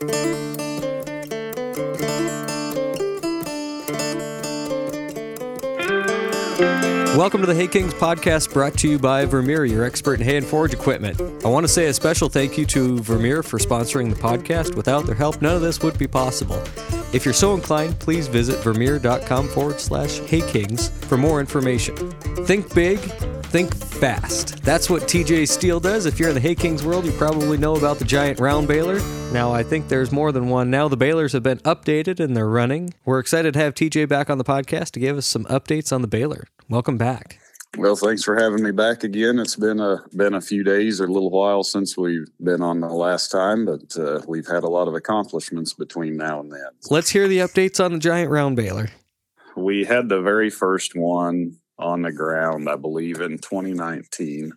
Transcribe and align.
Welcome 0.00 0.20
to 7.40 7.46
the 7.46 7.54
Hay 7.56 7.66
Kings 7.66 7.92
podcast 7.94 8.52
brought 8.52 8.78
to 8.78 8.88
you 8.88 9.00
by 9.00 9.24
Vermeer, 9.24 9.64
your 9.64 9.82
expert 9.82 10.20
in 10.20 10.24
hay 10.24 10.36
and 10.36 10.46
forage 10.46 10.72
equipment. 10.72 11.20
I 11.44 11.48
want 11.48 11.64
to 11.64 11.68
say 11.68 11.86
a 11.86 11.92
special 11.92 12.28
thank 12.28 12.56
you 12.56 12.64
to 12.66 13.00
Vermeer 13.00 13.42
for 13.42 13.58
sponsoring 13.58 14.14
the 14.14 14.20
podcast. 14.20 14.76
Without 14.76 15.04
their 15.04 15.16
help, 15.16 15.42
none 15.42 15.56
of 15.56 15.62
this 15.62 15.82
would 15.82 15.98
be 15.98 16.06
possible. 16.06 16.62
If 17.12 17.24
you're 17.24 17.34
so 17.34 17.54
inclined, 17.54 17.98
please 17.98 18.28
visit 18.28 18.62
vermeer.com 18.62 19.48
forward 19.48 19.80
slash 19.80 20.20
haykings 20.20 20.90
for 21.06 21.16
more 21.16 21.40
information. 21.40 21.96
Think 22.46 22.72
big, 22.72 23.00
think 23.00 23.74
fast. 23.74 24.62
That's 24.62 24.88
what 24.88 25.02
TJ 25.02 25.48
Steele 25.48 25.80
does. 25.80 26.06
If 26.06 26.20
you're 26.20 26.28
in 26.28 26.36
the 26.36 26.40
Hay 26.40 26.54
Kings 26.54 26.84
world, 26.84 27.04
you 27.04 27.10
probably 27.10 27.58
know 27.58 27.74
about 27.74 27.98
the 27.98 28.04
giant 28.04 28.38
round 28.38 28.68
baler. 28.68 29.00
Now, 29.32 29.52
I 29.52 29.62
think 29.62 29.88
there's 29.88 30.10
more 30.10 30.32
than 30.32 30.48
one 30.48 30.70
now. 30.70 30.88
The 30.88 30.96
balers 30.96 31.34
have 31.34 31.42
been 31.42 31.58
updated 31.58 32.18
and 32.18 32.34
they're 32.34 32.48
running. 32.48 32.94
We're 33.04 33.18
excited 33.18 33.52
to 33.52 33.58
have 33.60 33.74
TJ 33.74 34.08
back 34.08 34.30
on 34.30 34.38
the 34.38 34.44
podcast 34.44 34.92
to 34.92 35.00
give 35.00 35.18
us 35.18 35.26
some 35.26 35.44
updates 35.44 35.92
on 35.92 36.00
the 36.00 36.08
baler. 36.08 36.44
Welcome 36.70 36.96
back. 36.96 37.38
Well, 37.76 37.94
thanks 37.94 38.24
for 38.24 38.36
having 38.36 38.62
me 38.62 38.70
back 38.70 39.04
again. 39.04 39.38
It's 39.38 39.54
been 39.54 39.80
a 39.80 40.02
been 40.16 40.32
a 40.32 40.40
few 40.40 40.64
days 40.64 40.98
or 40.98 41.04
a 41.04 41.12
little 41.12 41.30
while 41.30 41.62
since 41.62 41.96
we've 41.98 42.26
been 42.42 42.62
on 42.62 42.80
the 42.80 42.88
last 42.88 43.28
time, 43.28 43.66
but 43.66 43.94
uh, 43.98 44.22
we've 44.26 44.46
had 44.46 44.64
a 44.64 44.68
lot 44.68 44.88
of 44.88 44.94
accomplishments 44.94 45.74
between 45.74 46.16
now 46.16 46.40
and 46.40 46.50
then. 46.50 46.70
Let's 46.88 47.10
hear 47.10 47.28
the 47.28 47.38
updates 47.38 47.84
on 47.84 47.92
the 47.92 47.98
giant 47.98 48.30
round 48.30 48.56
baler. 48.56 48.88
We 49.54 49.84
had 49.84 50.08
the 50.08 50.22
very 50.22 50.48
first 50.48 50.96
one 50.96 51.58
on 51.78 52.00
the 52.00 52.12
ground, 52.12 52.66
I 52.68 52.76
believe, 52.76 53.20
in 53.20 53.36
2019, 53.36 54.52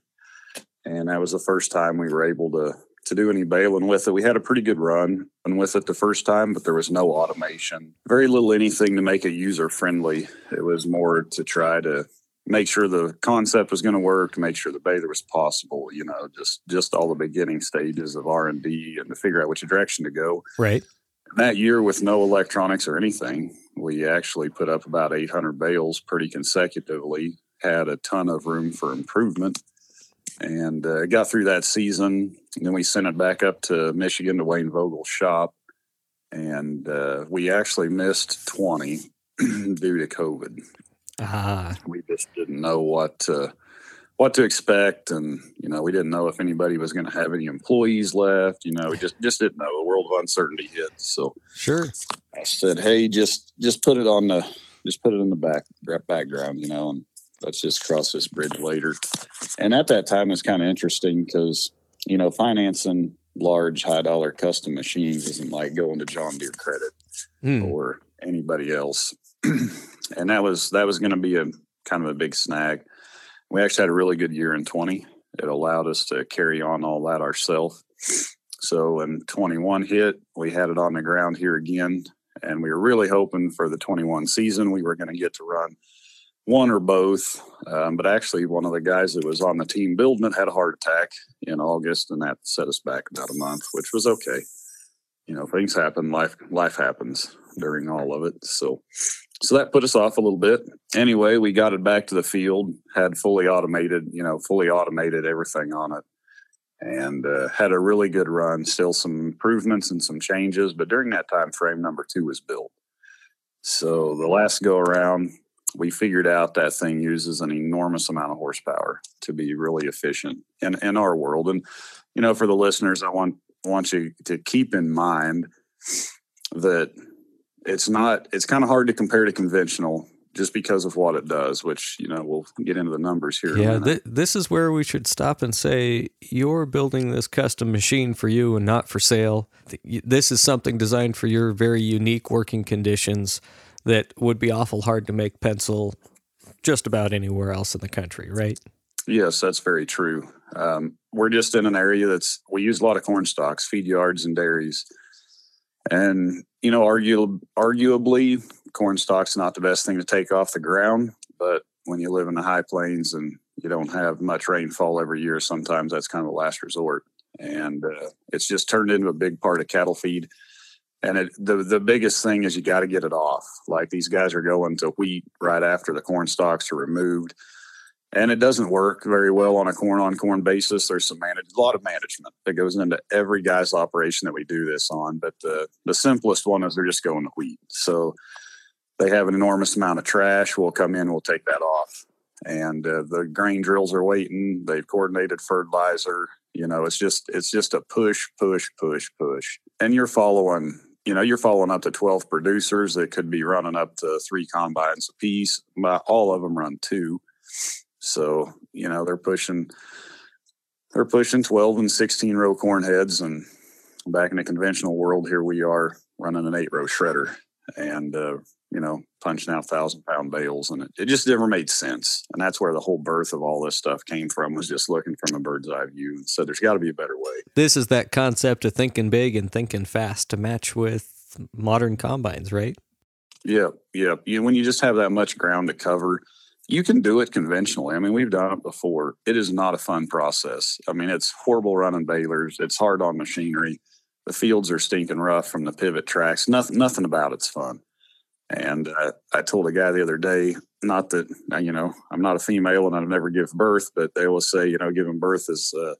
and 0.85 1.09
that 1.09 1.19
was 1.19 1.33
the 1.33 1.39
first 1.39 1.73
time 1.73 1.97
we 1.97 2.07
were 2.07 2.23
able 2.23 2.49
to 2.51 2.73
to 3.05 3.15
do 3.15 3.29
any 3.29 3.43
baling 3.43 3.87
with 3.87 4.07
it. 4.07 4.11
We 4.11 4.23
had 4.23 4.35
a 4.35 4.41
pretty 4.41 4.61
good 4.61 4.79
run 4.79 5.27
and 5.45 5.57
with 5.57 5.75
it 5.75 5.85
the 5.85 5.93
first 5.93 6.25
time, 6.25 6.53
but 6.53 6.63
there 6.63 6.73
was 6.73 6.91
no 6.91 7.11
automation, 7.11 7.95
very 8.07 8.27
little 8.27 8.53
anything 8.53 8.95
to 8.95 9.01
make 9.01 9.25
it 9.25 9.31
user 9.31 9.69
friendly. 9.69 10.27
It 10.51 10.63
was 10.63 10.85
more 10.85 11.23
to 11.23 11.43
try 11.43 11.81
to 11.81 12.05
make 12.45 12.67
sure 12.67 12.87
the 12.87 13.13
concept 13.21 13.71
was 13.71 13.81
going 13.81 13.93
to 13.93 13.99
work, 13.99 14.37
make 14.37 14.55
sure 14.55 14.71
the 14.71 14.79
baler 14.79 15.07
was 15.07 15.21
possible. 15.21 15.89
You 15.91 16.05
know, 16.05 16.27
just 16.37 16.61
just 16.69 16.93
all 16.93 17.09
the 17.09 17.15
beginning 17.15 17.61
stages 17.61 18.15
of 18.15 18.27
R 18.27 18.47
and 18.47 18.61
D 18.61 18.97
and 18.99 19.09
to 19.09 19.15
figure 19.15 19.41
out 19.41 19.49
which 19.49 19.61
direction 19.61 20.05
to 20.05 20.11
go. 20.11 20.43
Right. 20.57 20.83
That 21.37 21.55
year, 21.55 21.81
with 21.81 22.01
no 22.01 22.23
electronics 22.23 22.89
or 22.89 22.97
anything, 22.97 23.55
we 23.77 24.05
actually 24.05 24.49
put 24.49 24.67
up 24.67 24.85
about 24.85 25.13
800 25.13 25.57
bales 25.57 26.01
pretty 26.01 26.27
consecutively. 26.27 27.37
Had 27.61 27.87
a 27.87 27.97
ton 27.97 28.27
of 28.27 28.47
room 28.47 28.73
for 28.73 28.91
improvement 28.91 29.61
and 30.41 30.85
uh, 30.85 31.05
got 31.05 31.29
through 31.29 31.45
that 31.45 31.63
season. 31.63 32.35
And 32.55 32.65
then 32.65 32.73
we 32.73 32.83
sent 32.83 33.07
it 33.07 33.17
back 33.17 33.43
up 33.43 33.61
to 33.63 33.93
Michigan 33.93 34.37
to 34.37 34.43
Wayne 34.43 34.69
Vogel's 34.69 35.07
shop, 35.07 35.53
and 36.31 36.87
uh, 36.87 37.25
we 37.29 37.49
actually 37.51 37.89
missed 37.89 38.47
20 38.47 38.99
due 39.37 39.97
to 39.97 40.07
COVID. 40.07 40.61
Ah, 41.19 41.75
We 41.85 42.01
just 42.03 42.33
didn't 42.33 42.59
know 42.59 42.81
what 42.81 43.19
to, 43.19 43.53
what 44.17 44.33
to 44.35 44.43
expect, 44.43 45.11
and 45.11 45.39
you 45.57 45.69
know 45.69 45.81
we 45.81 45.91
didn't 45.91 46.09
know 46.09 46.27
if 46.27 46.39
anybody 46.39 46.77
was 46.77 46.93
going 46.93 47.05
to 47.05 47.11
have 47.11 47.33
any 47.33 47.45
employees 47.45 48.13
left. 48.13 48.65
You 48.65 48.73
know, 48.73 48.89
we 48.89 48.97
just 48.97 49.15
just 49.21 49.39
didn't 49.39 49.57
know. 49.57 49.65
The 49.65 49.85
world 49.85 50.07
of 50.11 50.19
uncertainty 50.19 50.67
hit. 50.67 50.89
So 50.97 51.35
sure. 51.55 51.87
I 52.35 52.43
said, 52.43 52.79
"Hey, 52.79 53.07
just 53.07 53.53
just 53.59 53.83
put 53.83 53.97
it 53.97 54.07
on 54.07 54.27
the 54.27 54.45
just 54.85 55.03
put 55.03 55.13
it 55.13 55.17
in 55.17 55.29
the 55.29 55.35
back 55.35 55.65
background, 56.07 56.59
you 56.59 56.67
know, 56.67 56.89
and 56.89 57.05
let's 57.43 57.61
just 57.61 57.83
cross 57.85 58.11
this 58.11 58.27
bridge 58.27 58.57
later." 58.59 58.95
And 59.59 59.73
at 59.73 59.87
that 59.87 60.07
time, 60.07 60.31
it's 60.31 60.41
kind 60.41 60.61
of 60.61 60.67
interesting 60.67 61.25
because 61.25 61.71
you 62.05 62.17
know 62.17 62.31
financing 62.31 63.15
large 63.35 63.83
high 63.83 64.01
dollar 64.01 64.31
custom 64.31 64.73
machines 64.73 65.27
isn't 65.27 65.51
like 65.51 65.75
going 65.75 65.99
to 65.99 66.05
John 66.05 66.37
Deere 66.37 66.51
Credit 66.51 66.91
Hmm. 67.41 67.65
or 67.65 68.01
anybody 68.21 68.71
else, 68.73 69.15
and 69.43 70.29
that 70.29 70.43
was 70.43 70.69
that 70.71 70.85
was 70.85 70.99
going 70.99 71.11
to 71.11 71.17
be 71.17 71.35
a 71.35 71.45
kind 71.85 72.03
of 72.03 72.09
a 72.09 72.15
big 72.15 72.35
snag. 72.35 72.81
We 73.49 73.61
actually 73.61 73.83
had 73.83 73.89
a 73.89 73.93
really 73.93 74.15
good 74.15 74.33
year 74.33 74.53
in 74.53 74.65
twenty. 74.65 75.05
It 75.39 75.47
allowed 75.47 75.87
us 75.87 76.05
to 76.07 76.25
carry 76.25 76.61
on 76.61 76.83
all 76.83 77.03
that 77.05 77.21
ourselves. 77.21 77.83
So 78.59 78.95
when 78.95 79.21
21 79.25 79.83
hit, 79.83 80.21
we 80.35 80.51
had 80.51 80.69
it 80.69 80.77
on 80.77 80.93
the 80.93 81.01
ground 81.01 81.37
here 81.37 81.55
again 81.55 82.03
and 82.43 82.61
we 82.61 82.69
were 82.69 82.79
really 82.79 83.07
hoping 83.07 83.51
for 83.51 83.69
the 83.69 83.77
21 83.77 84.27
season 84.27 84.71
we 84.71 84.81
were 84.81 84.95
going 84.95 85.09
to 85.09 85.17
get 85.17 85.33
to 85.35 85.43
run 85.43 85.75
one 86.51 86.69
or 86.69 86.79
both 86.79 87.41
um, 87.67 87.95
but 87.95 88.05
actually 88.05 88.45
one 88.45 88.65
of 88.65 88.71
the 88.71 88.81
guys 88.81 89.13
that 89.13 89.25
was 89.25 89.41
on 89.41 89.57
the 89.57 89.65
team 89.65 89.95
building 89.95 90.25
it 90.25 90.35
had 90.37 90.47
a 90.47 90.51
heart 90.51 90.75
attack 90.75 91.09
in 91.43 91.59
august 91.59 92.11
and 92.11 92.21
that 92.21 92.37
set 92.43 92.67
us 92.67 92.79
back 92.79 93.03
about 93.11 93.29
a 93.29 93.37
month 93.37 93.61
which 93.71 93.91
was 93.93 94.05
okay 94.05 94.41
you 95.27 95.35
know 95.35 95.45
things 95.45 95.75
happen 95.75 96.11
life 96.11 96.35
life 96.49 96.75
happens 96.75 97.35
during 97.57 97.89
all 97.89 98.13
of 98.13 98.23
it 98.23 98.33
so 98.43 98.81
so 99.41 99.57
that 99.57 99.71
put 99.71 99.83
us 99.83 99.95
off 99.95 100.17
a 100.17 100.21
little 100.21 100.39
bit 100.39 100.61
anyway 100.95 101.37
we 101.37 101.51
got 101.51 101.73
it 101.73 101.83
back 101.83 102.05
to 102.07 102.15
the 102.15 102.23
field 102.23 102.73
had 102.95 103.17
fully 103.17 103.47
automated 103.47 104.07
you 104.11 104.23
know 104.23 104.39
fully 104.39 104.69
automated 104.69 105.25
everything 105.25 105.73
on 105.73 105.91
it 105.93 106.03
and 106.81 107.25
uh, 107.25 107.47
had 107.49 107.71
a 107.71 107.79
really 107.79 108.09
good 108.09 108.27
run. 108.27 108.65
Still 108.65 108.93
some 108.93 109.19
improvements 109.19 109.91
and 109.91 110.03
some 110.03 110.19
changes, 110.19 110.73
but 110.73 110.89
during 110.89 111.11
that 111.11 111.29
time 111.29 111.51
frame, 111.51 111.81
number 111.81 112.05
two 112.11 112.25
was 112.25 112.41
built. 112.41 112.71
So 113.61 114.15
the 114.15 114.27
last 114.27 114.63
go 114.63 114.77
around, 114.77 115.31
we 115.75 115.89
figured 115.89 116.27
out 116.27 116.53
that 116.55 116.73
thing 116.73 117.01
uses 117.01 117.41
an 117.41 117.51
enormous 117.51 118.09
amount 118.09 118.31
of 118.31 118.37
horsepower 118.37 119.01
to 119.21 119.33
be 119.33 119.53
really 119.53 119.87
efficient 119.87 120.39
in, 120.61 120.75
in 120.81 120.97
our 120.97 121.15
world. 121.15 121.47
And 121.49 121.65
you 122.15 122.21
know, 122.21 122.33
for 122.33 122.47
the 122.47 122.55
listeners, 122.55 123.03
I 123.03 123.09
want 123.09 123.35
want 123.63 123.93
you 123.93 124.11
to 124.25 124.37
keep 124.37 124.73
in 124.73 124.89
mind 124.89 125.47
that 126.53 126.91
it's 127.65 127.87
not 127.87 128.27
it's 128.33 128.45
kind 128.45 128.63
of 128.63 128.69
hard 128.69 128.87
to 128.87 128.93
compare 128.93 129.25
to 129.25 129.31
conventional 129.31 130.07
just 130.33 130.53
because 130.53 130.85
of 130.85 130.95
what 130.95 131.15
it 131.15 131.27
does, 131.27 131.63
which 131.63 131.97
you 131.99 132.07
know 132.07 132.21
we'll 132.23 132.45
get 132.63 132.77
into 132.77 132.91
the 132.91 132.97
numbers 132.97 133.39
here. 133.39 133.57
Yeah, 133.57 133.79
th- 133.79 134.01
this 134.05 134.35
is 134.35 134.49
where 134.49 134.71
we 134.71 134.83
should 134.83 135.07
stop 135.07 135.41
and 135.41 135.53
say 135.53 136.09
you're 136.21 136.65
building 136.65 137.11
this 137.11 137.27
custom 137.27 137.71
machine 137.71 138.13
for 138.13 138.29
you 138.29 138.55
and 138.55 138.65
not 138.65 138.87
for 138.87 138.99
sale. 138.99 139.49
This 139.83 140.31
is 140.31 140.41
something 140.41 140.77
designed 140.77 141.17
for 141.17 141.27
your 141.27 141.51
very 141.51 141.81
unique 141.81 142.31
working 142.31 142.63
conditions 142.63 143.41
that 143.85 144.13
would 144.19 144.39
be 144.39 144.51
awful 144.51 144.81
hard 144.81 145.07
to 145.07 145.13
make 145.13 145.39
pencil 145.39 145.93
just 146.63 146.87
about 146.87 147.13
anywhere 147.13 147.51
else 147.51 147.73
in 147.73 147.81
the 147.81 147.89
country, 147.89 148.29
right? 148.31 148.59
Yes, 149.07 149.39
that's 149.39 149.59
very 149.59 149.85
true. 149.85 150.31
Um, 150.55 150.97
we're 151.11 151.29
just 151.29 151.55
in 151.55 151.65
an 151.65 151.75
area 151.75 152.07
that's 152.07 152.41
we 152.51 152.61
use 152.61 152.81
a 152.81 152.85
lot 152.85 152.97
of 152.97 153.03
corn 153.03 153.25
stalks, 153.25 153.67
feed 153.67 153.85
yards, 153.85 154.25
and 154.25 154.35
dairies, 154.35 154.85
and 155.89 156.43
you 156.61 156.71
know, 156.71 156.81
argu- 156.81 157.41
arguably, 157.57 158.43
corn 158.73 158.97
stalks 158.97 159.35
not 159.35 159.55
the 159.55 159.61
best 159.61 159.85
thing 159.85 159.97
to 159.97 160.05
take 160.05 160.31
off 160.31 160.51
the 160.51 160.59
ground. 160.59 161.11
But 161.39 161.63
when 161.85 161.99
you 161.99 162.11
live 162.11 162.27
in 162.27 162.35
the 162.35 162.43
high 162.43 162.61
plains 162.61 163.13
and 163.13 163.37
you 163.61 163.69
don't 163.69 163.91
have 163.91 164.21
much 164.21 164.47
rainfall 164.47 164.99
every 165.01 165.21
year, 165.21 165.39
sometimes 165.39 165.91
that's 165.91 166.07
kind 166.07 166.23
of 166.25 166.31
a 166.31 166.35
last 166.35 166.61
resort, 166.61 167.03
and 167.39 167.83
uh, 167.83 168.09
it's 168.31 168.47
just 168.47 168.69
turned 168.69 168.91
into 168.91 169.07
a 169.07 169.13
big 169.13 169.39
part 169.41 169.61
of 169.61 169.67
cattle 169.67 169.95
feed. 169.95 170.29
And 171.03 171.17
it, 171.17 171.31
the 171.37 171.57
the 171.57 171.79
biggest 171.79 172.23
thing 172.23 172.43
is 172.43 172.55
you 172.55 172.61
got 172.61 172.81
to 172.81 172.87
get 172.87 173.03
it 173.03 173.13
off. 173.13 173.47
Like 173.67 173.89
these 173.89 174.07
guys 174.07 174.33
are 174.33 174.41
going 174.41 174.77
to 174.77 174.89
wheat 174.97 175.25
right 175.41 175.63
after 175.63 175.93
the 175.93 176.01
corn 176.01 176.27
stalks 176.27 176.71
are 176.71 176.75
removed 176.75 177.33
and 178.13 178.29
it 178.31 178.39
doesn't 178.39 178.69
work 178.69 179.03
very 179.05 179.31
well 179.31 179.55
on 179.57 179.67
a 179.67 179.73
corn 179.73 180.01
on 180.01 180.17
corn 180.17 180.41
basis. 180.41 180.87
There's 180.87 181.05
some 181.05 181.19
manage 181.19 181.45
a 181.55 181.61
lot 181.61 181.75
of 181.75 181.83
management 181.83 182.33
that 182.45 182.53
goes 182.53 182.75
into 182.75 182.99
every 183.11 183.41
guy's 183.41 183.73
operation 183.73 184.25
that 184.25 184.33
we 184.33 184.43
do 184.43 184.65
this 184.65 184.91
on. 184.91 185.17
But 185.17 185.35
the 185.41 185.67
the 185.85 185.93
simplest 185.93 186.45
one 186.45 186.63
is 186.63 186.75
they're 186.75 186.85
just 186.85 187.03
going 187.03 187.23
to 187.23 187.31
wheat. 187.37 187.59
So 187.69 188.15
they 188.99 189.09
have 189.09 189.27
an 189.27 189.35
enormous 189.35 189.75
amount 189.75 189.99
of 189.99 190.05
trash. 190.05 190.57
We'll 190.57 190.71
come 190.71 190.93
in, 190.93 191.11
we'll 191.11 191.21
take 191.21 191.45
that 191.45 191.61
off, 191.61 192.05
and 192.45 192.85
uh, 192.85 193.03
the 193.07 193.29
grain 193.31 193.61
drills 193.61 193.93
are 193.93 194.03
waiting. 194.03 194.65
They've 194.65 194.87
coordinated 194.87 195.39
fertilizer. 195.41 196.27
You 196.53 196.67
know, 196.67 196.83
it's 196.83 196.97
just 196.97 197.29
it's 197.33 197.49
just 197.49 197.73
a 197.73 197.81
push, 197.81 198.27
push, 198.37 198.67
push, 198.77 199.09
push, 199.17 199.59
and 199.79 199.93
you're 199.93 200.07
following. 200.07 200.79
You 201.05 201.13
know, 201.13 201.21
you're 201.21 201.37
following 201.37 201.71
up 201.71 201.81
to 201.83 201.91
12 201.91 202.29
producers 202.29 202.93
that 202.93 203.11
could 203.11 203.29
be 203.29 203.43
running 203.43 203.75
up 203.75 203.95
to 203.97 204.19
three 204.27 204.45
combines 204.45 205.09
apiece. 205.09 205.61
But 205.75 206.03
all 206.07 206.33
of 206.33 206.41
them 206.41 206.57
run 206.57 206.77
two. 206.81 207.19
So, 207.99 208.53
you 208.73 208.87
know, 208.87 209.05
they're 209.05 209.17
pushing 209.17 209.69
they're 210.93 211.05
pushing 211.05 211.43
12 211.43 211.79
and 211.79 211.91
16 211.91 212.35
row 212.35 212.53
corn 212.55 212.83
heads 212.83 213.21
and 213.21 213.45
back 214.07 214.31
in 214.31 214.37
the 214.37 214.43
conventional 214.43 214.97
world 214.97 215.27
here 215.27 215.43
we 215.43 215.61
are 215.61 215.95
running 216.19 216.45
an 216.45 216.55
eight 216.55 216.69
row 216.71 216.85
shredder 216.85 217.35
and 217.77 218.15
uh, 218.15 218.37
you 218.71 218.79
know, 218.79 219.01
punching 219.21 219.53
out 219.53 219.65
thousand 219.65 220.03
pound 220.05 220.31
bales 220.31 220.69
and 220.69 220.83
it, 220.83 220.91
it 220.97 221.05
just 221.07 221.27
never 221.27 221.45
made 221.45 221.69
sense. 221.69 222.23
And 222.33 222.41
that's 222.41 222.59
where 222.59 222.73
the 222.73 222.79
whole 222.79 222.97
birth 222.97 223.33
of 223.33 223.41
all 223.41 223.63
this 223.63 223.75
stuff 223.75 224.03
came 224.05 224.29
from 224.29 224.53
was 224.55 224.69
just 224.69 224.89
looking 224.89 225.15
from 225.15 225.37
a 225.37 225.39
bird's 225.41 225.69
eye 225.69 225.85
view. 225.85 226.13
And 226.15 226.29
so 226.29 226.45
there's 226.45 226.59
got 226.59 226.73
to 226.73 226.79
be 226.79 226.89
a 226.89 226.93
better 226.93 227.17
way. 227.17 227.41
This 227.55 227.75
is 227.75 227.87
that 227.87 228.11
concept 228.11 228.63
of 228.65 228.73
thinking 228.73 229.09
big 229.09 229.35
and 229.35 229.51
thinking 229.51 229.85
fast 229.85 230.29
to 230.29 230.37
match 230.37 230.75
with 230.75 231.37
modern 231.55 231.97
combines, 231.97 232.51
right? 232.51 232.77
Yep, 233.43 233.73
yep. 233.93 234.21
You, 234.25 234.43
when 234.43 234.55
you 234.55 234.63
just 234.63 234.81
have 234.81 234.95
that 234.97 235.09
much 235.11 235.37
ground 235.37 235.67
to 235.67 235.73
cover, 235.73 236.21
you 236.67 236.83
can 236.83 237.01
do 237.01 237.19
it 237.19 237.31
conventionally. 237.31 237.95
I 237.95 237.99
mean, 237.99 238.13
we've 238.13 238.29
done 238.29 238.53
it 238.53 238.63
before. 238.63 239.15
It 239.25 239.35
is 239.35 239.51
not 239.51 239.73
a 239.73 239.77
fun 239.79 240.07
process. 240.07 240.77
I 240.87 240.93
mean, 240.93 241.09
it's 241.09 241.33
horrible 241.43 241.75
running 241.75 242.05
balers. 242.05 242.57
It's 242.59 242.77
hard 242.77 243.01
on 243.01 243.17
machinery. 243.17 243.81
the 244.25 244.33
fields 244.33 244.71
are 244.71 244.79
stinking 244.79 245.19
rough 245.19 245.47
from 245.47 245.65
the 245.65 245.73
pivot 245.73 246.07
tracks. 246.07 246.47
Nothing, 246.47 246.77
nothing 246.77 247.05
about 247.05 247.33
it's 247.33 247.47
fun. 247.47 247.81
And 248.53 248.87
uh, 248.89 249.13
I 249.33 249.41
told 249.41 249.67
a 249.67 249.71
guy 249.71 249.91
the 249.91 250.01
other 250.01 250.17
day, 250.17 250.55
not 250.83 251.11
that 251.11 251.27
uh, 251.51 251.57
you 251.57 251.71
know 251.71 251.93
I'm 252.11 252.21
not 252.21 252.35
a 252.35 252.39
female 252.39 252.87
and 252.87 252.95
I've 252.95 253.07
never 253.07 253.29
give 253.29 253.51
birth, 253.53 253.91
but 253.95 254.13
they 254.15 254.25
always 254.25 254.49
say 254.49 254.67
you 254.67 254.77
know 254.77 254.91
giving 254.91 255.19
birth 255.19 255.45
is 255.47 255.73
uh, 255.77 255.93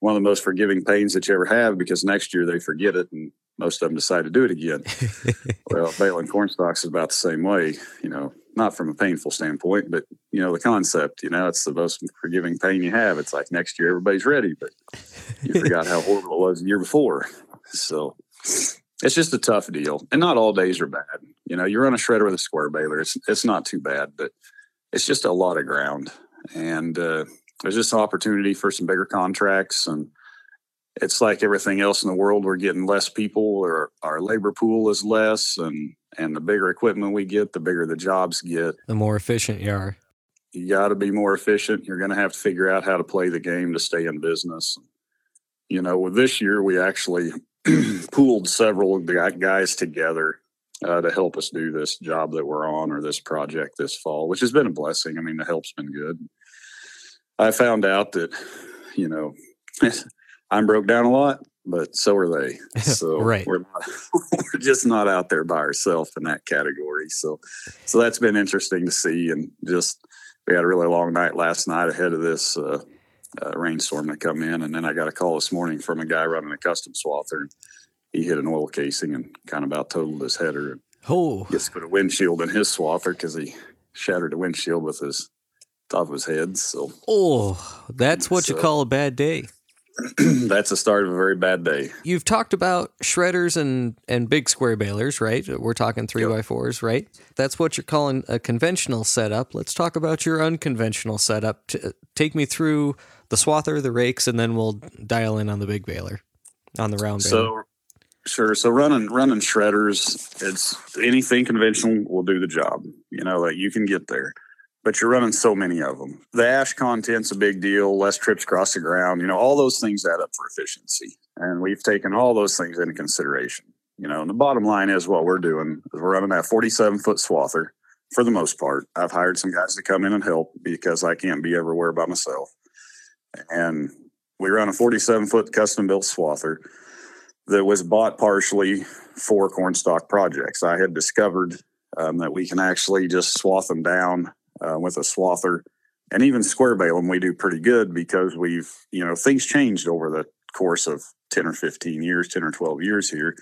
one 0.00 0.16
of 0.16 0.22
the 0.22 0.28
most 0.28 0.42
forgiving 0.42 0.84
pains 0.84 1.14
that 1.14 1.28
you 1.28 1.34
ever 1.34 1.44
have 1.44 1.78
because 1.78 2.04
next 2.04 2.34
year 2.34 2.46
they 2.46 2.58
forget 2.58 2.96
it 2.96 3.08
and 3.12 3.32
most 3.58 3.80
of 3.82 3.88
them 3.88 3.94
decide 3.94 4.24
to 4.24 4.30
do 4.30 4.44
it 4.44 4.50
again. 4.50 4.82
well, 5.70 5.92
baling 5.98 6.26
corn 6.26 6.48
stalks 6.48 6.80
is 6.80 6.88
about 6.88 7.10
the 7.10 7.14
same 7.14 7.42
way. 7.42 7.74
You 8.02 8.08
know, 8.08 8.32
not 8.56 8.76
from 8.76 8.88
a 8.88 8.94
painful 8.94 9.30
standpoint, 9.30 9.90
but 9.90 10.04
you 10.32 10.40
know 10.40 10.52
the 10.52 10.60
concept. 10.60 11.22
You 11.22 11.30
know, 11.30 11.46
it's 11.46 11.64
the 11.64 11.72
most 11.72 12.02
forgiving 12.20 12.58
pain 12.58 12.82
you 12.82 12.90
have. 12.90 13.18
It's 13.18 13.32
like 13.32 13.52
next 13.52 13.78
year 13.78 13.90
everybody's 13.90 14.26
ready, 14.26 14.54
but 14.58 14.70
you 15.42 15.60
forgot 15.60 15.86
how 15.86 16.00
horrible 16.00 16.32
it 16.32 16.40
was 16.40 16.60
the 16.60 16.68
year 16.68 16.78
before. 16.78 17.26
So 17.66 18.16
it's 19.02 19.14
just 19.14 19.34
a 19.34 19.38
tough 19.38 19.70
deal, 19.70 20.06
and 20.12 20.20
not 20.20 20.36
all 20.36 20.52
days 20.52 20.80
are 20.80 20.86
bad. 20.86 21.20
You 21.46 21.56
know, 21.56 21.64
you 21.64 21.80
run 21.80 21.94
a 21.94 21.98
shredder 21.98 22.24
with 22.24 22.34
a 22.34 22.38
square 22.38 22.70
baler, 22.70 23.00
it's 23.00 23.16
it's 23.28 23.44
not 23.44 23.64
too 23.64 23.80
bad, 23.80 24.12
but 24.16 24.32
it's 24.92 25.06
just 25.06 25.24
a 25.24 25.32
lot 25.32 25.58
of 25.58 25.66
ground, 25.66 26.10
and 26.54 26.98
uh, 26.98 27.24
there's 27.62 27.74
just 27.74 27.92
an 27.92 28.00
opportunity 28.00 28.54
for 28.54 28.70
some 28.70 28.86
bigger 28.86 29.04
contracts, 29.04 29.86
and 29.86 30.08
it's 31.00 31.20
like 31.20 31.42
everything 31.42 31.80
else 31.80 32.02
in 32.02 32.08
the 32.08 32.14
world. 32.14 32.44
We're 32.44 32.56
getting 32.56 32.86
less 32.86 33.08
people, 33.08 33.42
or 33.42 33.90
our 34.02 34.20
labor 34.20 34.52
pool 34.52 34.90
is 34.90 35.04
less, 35.04 35.58
and 35.58 35.94
and 36.16 36.36
the 36.36 36.40
bigger 36.40 36.70
equipment 36.70 37.12
we 37.12 37.24
get, 37.24 37.52
the 37.52 37.60
bigger 37.60 37.86
the 37.86 37.96
jobs 37.96 38.40
get. 38.40 38.76
The 38.86 38.94
more 38.94 39.16
efficient 39.16 39.60
you 39.60 39.72
are. 39.72 39.96
You 40.52 40.68
got 40.68 40.88
to 40.88 40.94
be 40.94 41.10
more 41.10 41.34
efficient. 41.34 41.84
You're 41.84 41.98
going 41.98 42.10
to 42.10 42.16
have 42.16 42.32
to 42.32 42.38
figure 42.38 42.70
out 42.70 42.84
how 42.84 42.96
to 42.96 43.02
play 43.02 43.28
the 43.28 43.40
game 43.40 43.72
to 43.72 43.80
stay 43.80 44.06
in 44.06 44.20
business. 44.20 44.78
You 45.68 45.82
know, 45.82 45.98
with 45.98 46.14
this 46.14 46.40
year, 46.40 46.62
we 46.62 46.78
actually 46.78 47.32
pooled 48.12 48.48
several 48.48 48.98
guys 48.98 49.74
together 49.76 50.40
uh, 50.84 51.00
to 51.00 51.10
help 51.10 51.36
us 51.36 51.50
do 51.50 51.70
this 51.70 51.98
job 51.98 52.32
that 52.32 52.46
we're 52.46 52.68
on 52.68 52.90
or 52.90 53.00
this 53.00 53.20
project 53.20 53.76
this 53.78 53.96
fall, 53.96 54.28
which 54.28 54.40
has 54.40 54.52
been 54.52 54.66
a 54.66 54.70
blessing. 54.70 55.18
I 55.18 55.22
mean, 55.22 55.36
the 55.36 55.44
help's 55.44 55.72
been 55.72 55.92
good. 55.92 56.18
I 57.38 57.50
found 57.50 57.84
out 57.84 58.12
that, 58.12 58.32
you 58.96 59.08
know, 59.08 59.34
I'm 60.50 60.66
broke 60.66 60.86
down 60.86 61.04
a 61.04 61.10
lot, 61.10 61.40
but 61.64 61.96
so 61.96 62.16
are 62.16 62.28
they. 62.28 62.58
So 62.80 63.18
right. 63.18 63.46
we're, 63.46 63.60
not, 63.60 63.88
we're 64.32 64.60
just 64.60 64.86
not 64.86 65.08
out 65.08 65.28
there 65.28 65.44
by 65.44 65.56
ourselves 65.56 66.12
in 66.16 66.24
that 66.24 66.44
category. 66.46 67.08
So, 67.08 67.40
so 67.86 67.98
that's 67.98 68.18
been 68.18 68.36
interesting 68.36 68.84
to 68.86 68.92
see. 68.92 69.30
And 69.30 69.50
just, 69.66 70.00
we 70.46 70.54
had 70.54 70.64
a 70.64 70.66
really 70.66 70.86
long 70.86 71.12
night 71.12 71.34
last 71.34 71.66
night 71.66 71.88
ahead 71.88 72.12
of 72.12 72.20
this 72.20 72.56
uh, 72.56 72.80
uh, 73.42 73.52
rainstorm 73.56 74.06
that 74.08 74.20
come 74.20 74.42
in. 74.42 74.62
And 74.62 74.74
then 74.74 74.84
I 74.84 74.92
got 74.92 75.08
a 75.08 75.12
call 75.12 75.34
this 75.34 75.52
morning 75.52 75.78
from 75.78 76.00
a 76.00 76.06
guy 76.06 76.24
running 76.24 76.52
a 76.52 76.58
custom 76.58 76.92
swather. 76.92 77.42
And 77.42 77.50
He 78.12 78.24
hit 78.24 78.38
an 78.38 78.46
oil 78.46 78.66
casing 78.66 79.14
and 79.14 79.34
kind 79.46 79.64
of 79.64 79.70
about 79.70 79.90
totaled 79.90 80.22
his 80.22 80.36
header. 80.36 80.72
And 80.72 80.80
oh, 81.08 81.44
gets 81.44 81.68
put 81.68 81.82
a 81.82 81.88
windshield 81.88 82.42
in 82.42 82.48
his 82.48 82.68
swather 82.68 83.12
because 83.12 83.34
he 83.34 83.54
shattered 83.92 84.32
the 84.32 84.38
windshield 84.38 84.82
with 84.82 85.00
his 85.00 85.30
top 85.88 86.08
of 86.08 86.12
his 86.12 86.26
head. 86.26 86.58
So, 86.58 86.92
oh, 87.08 87.84
that's 87.88 88.30
what 88.30 88.44
so, 88.44 88.54
you 88.54 88.60
call 88.60 88.80
a 88.80 88.86
bad 88.86 89.16
day. 89.16 89.44
that's 90.18 90.70
the 90.70 90.76
start 90.76 91.04
of 91.04 91.12
a 91.12 91.14
very 91.14 91.36
bad 91.36 91.64
day. 91.64 91.90
You've 92.02 92.24
talked 92.24 92.52
about 92.52 92.92
shredders 93.02 93.56
and 93.56 93.96
and 94.08 94.28
big 94.28 94.48
square 94.48 94.76
balers, 94.76 95.20
right? 95.20 95.46
We're 95.46 95.74
talking 95.74 96.06
three 96.06 96.22
yep. 96.22 96.30
by 96.30 96.42
fours, 96.42 96.82
right? 96.82 97.08
That's 97.36 97.58
what 97.58 97.76
you're 97.76 97.84
calling 97.84 98.24
a 98.28 98.38
conventional 98.38 99.04
setup. 99.04 99.54
Let's 99.54 99.72
talk 99.72 99.94
about 99.94 100.26
your 100.26 100.42
unconventional 100.42 101.18
setup. 101.18 101.70
Take 102.14 102.34
me 102.34 102.44
through 102.44 102.96
the 103.28 103.36
swather, 103.36 103.80
the 103.82 103.92
rakes, 103.92 104.26
and 104.26 104.38
then 104.38 104.56
we'll 104.56 104.80
dial 105.06 105.38
in 105.38 105.48
on 105.48 105.60
the 105.60 105.66
big 105.66 105.86
baler, 105.86 106.20
on 106.78 106.90
the 106.90 106.96
round 106.96 107.22
baler. 107.22 107.30
So, 107.30 107.62
sure. 108.26 108.54
So 108.56 108.70
running 108.70 109.06
running 109.12 109.40
shredders, 109.40 110.42
it's 110.42 110.76
anything 110.98 111.44
conventional 111.44 112.04
will 112.12 112.24
do 112.24 112.40
the 112.40 112.48
job. 112.48 112.84
You 113.10 113.22
know, 113.22 113.38
like 113.38 113.56
you 113.56 113.70
can 113.70 113.86
get 113.86 114.08
there, 114.08 114.32
but 114.84 115.00
you're 115.00 115.10
running 115.10 115.32
so 115.32 115.54
many 115.54 115.82
of 115.82 115.98
them. 115.98 116.20
The 116.32 116.46
ash 116.46 116.74
content's 116.74 117.32
a 117.32 117.36
big 117.36 117.60
deal. 117.60 117.98
Less 117.98 118.18
trips 118.18 118.44
across 118.44 118.74
the 118.74 118.80
ground. 118.80 119.20
You 119.20 119.26
know, 119.26 119.38
all 119.38 119.56
those 119.56 119.80
things 119.80 120.04
add 120.04 120.20
up 120.20 120.30
for 120.36 120.46
efficiency, 120.46 121.16
and 121.36 121.60
we've 121.60 121.82
taken 121.82 122.14
all 122.14 122.34
those 122.34 122.56
things 122.56 122.78
into 122.78 122.94
consideration. 122.94 123.66
You 123.98 124.08
know, 124.08 124.20
and 124.20 124.30
the 124.30 124.34
bottom 124.34 124.64
line 124.64 124.90
is 124.90 125.08
what 125.08 125.24
we're 125.24 125.38
doing 125.38 125.82
is 125.92 126.00
we're 126.00 126.12
running 126.12 126.30
that 126.30 126.46
47 126.46 126.98
foot 126.98 127.18
swather 127.18 127.68
for 128.12 128.24
the 128.24 128.30
most 128.30 128.58
part. 128.58 128.86
I've 128.96 129.12
hired 129.12 129.38
some 129.38 129.52
guys 129.52 129.74
to 129.76 129.82
come 129.82 130.04
in 130.04 130.12
and 130.12 130.24
help 130.24 130.52
because 130.62 131.04
I 131.04 131.14
can't 131.14 131.42
be 131.42 131.54
everywhere 131.54 131.92
by 131.92 132.06
myself 132.06 132.50
and 133.50 133.90
we 134.38 134.50
run 134.50 134.68
a 134.68 134.72
47 134.72 135.26
foot 135.26 135.52
custom 135.52 135.86
built 135.86 136.04
swather 136.04 136.56
that 137.46 137.64
was 137.64 137.82
bought 137.82 138.18
partially 138.18 138.82
for 139.16 139.48
cornstalk 139.48 140.08
projects. 140.08 140.62
I 140.62 140.78
had 140.78 140.94
discovered 140.94 141.56
um, 141.96 142.18
that 142.18 142.32
we 142.32 142.48
can 142.48 142.58
actually 142.58 143.06
just 143.06 143.38
swath 143.38 143.68
them 143.68 143.82
down 143.82 144.32
uh, 144.60 144.78
with 144.78 144.96
a 144.96 145.00
swather 145.00 145.60
and 146.10 146.22
even 146.22 146.42
square 146.42 146.76
bale 146.76 146.96
them. 146.96 147.08
We 147.08 147.18
do 147.18 147.34
pretty 147.34 147.60
good 147.60 147.94
because 147.94 148.36
we've, 148.36 148.70
you 148.90 149.04
know, 149.04 149.14
things 149.14 149.46
changed 149.46 149.88
over 149.88 150.10
the 150.10 150.24
course 150.52 150.86
of 150.86 151.02
10 151.30 151.46
or 151.46 151.52
15 151.52 152.02
years, 152.02 152.28
10 152.28 152.42
or 152.44 152.50
12 152.50 152.82
years 152.82 153.10
here, 153.10 153.36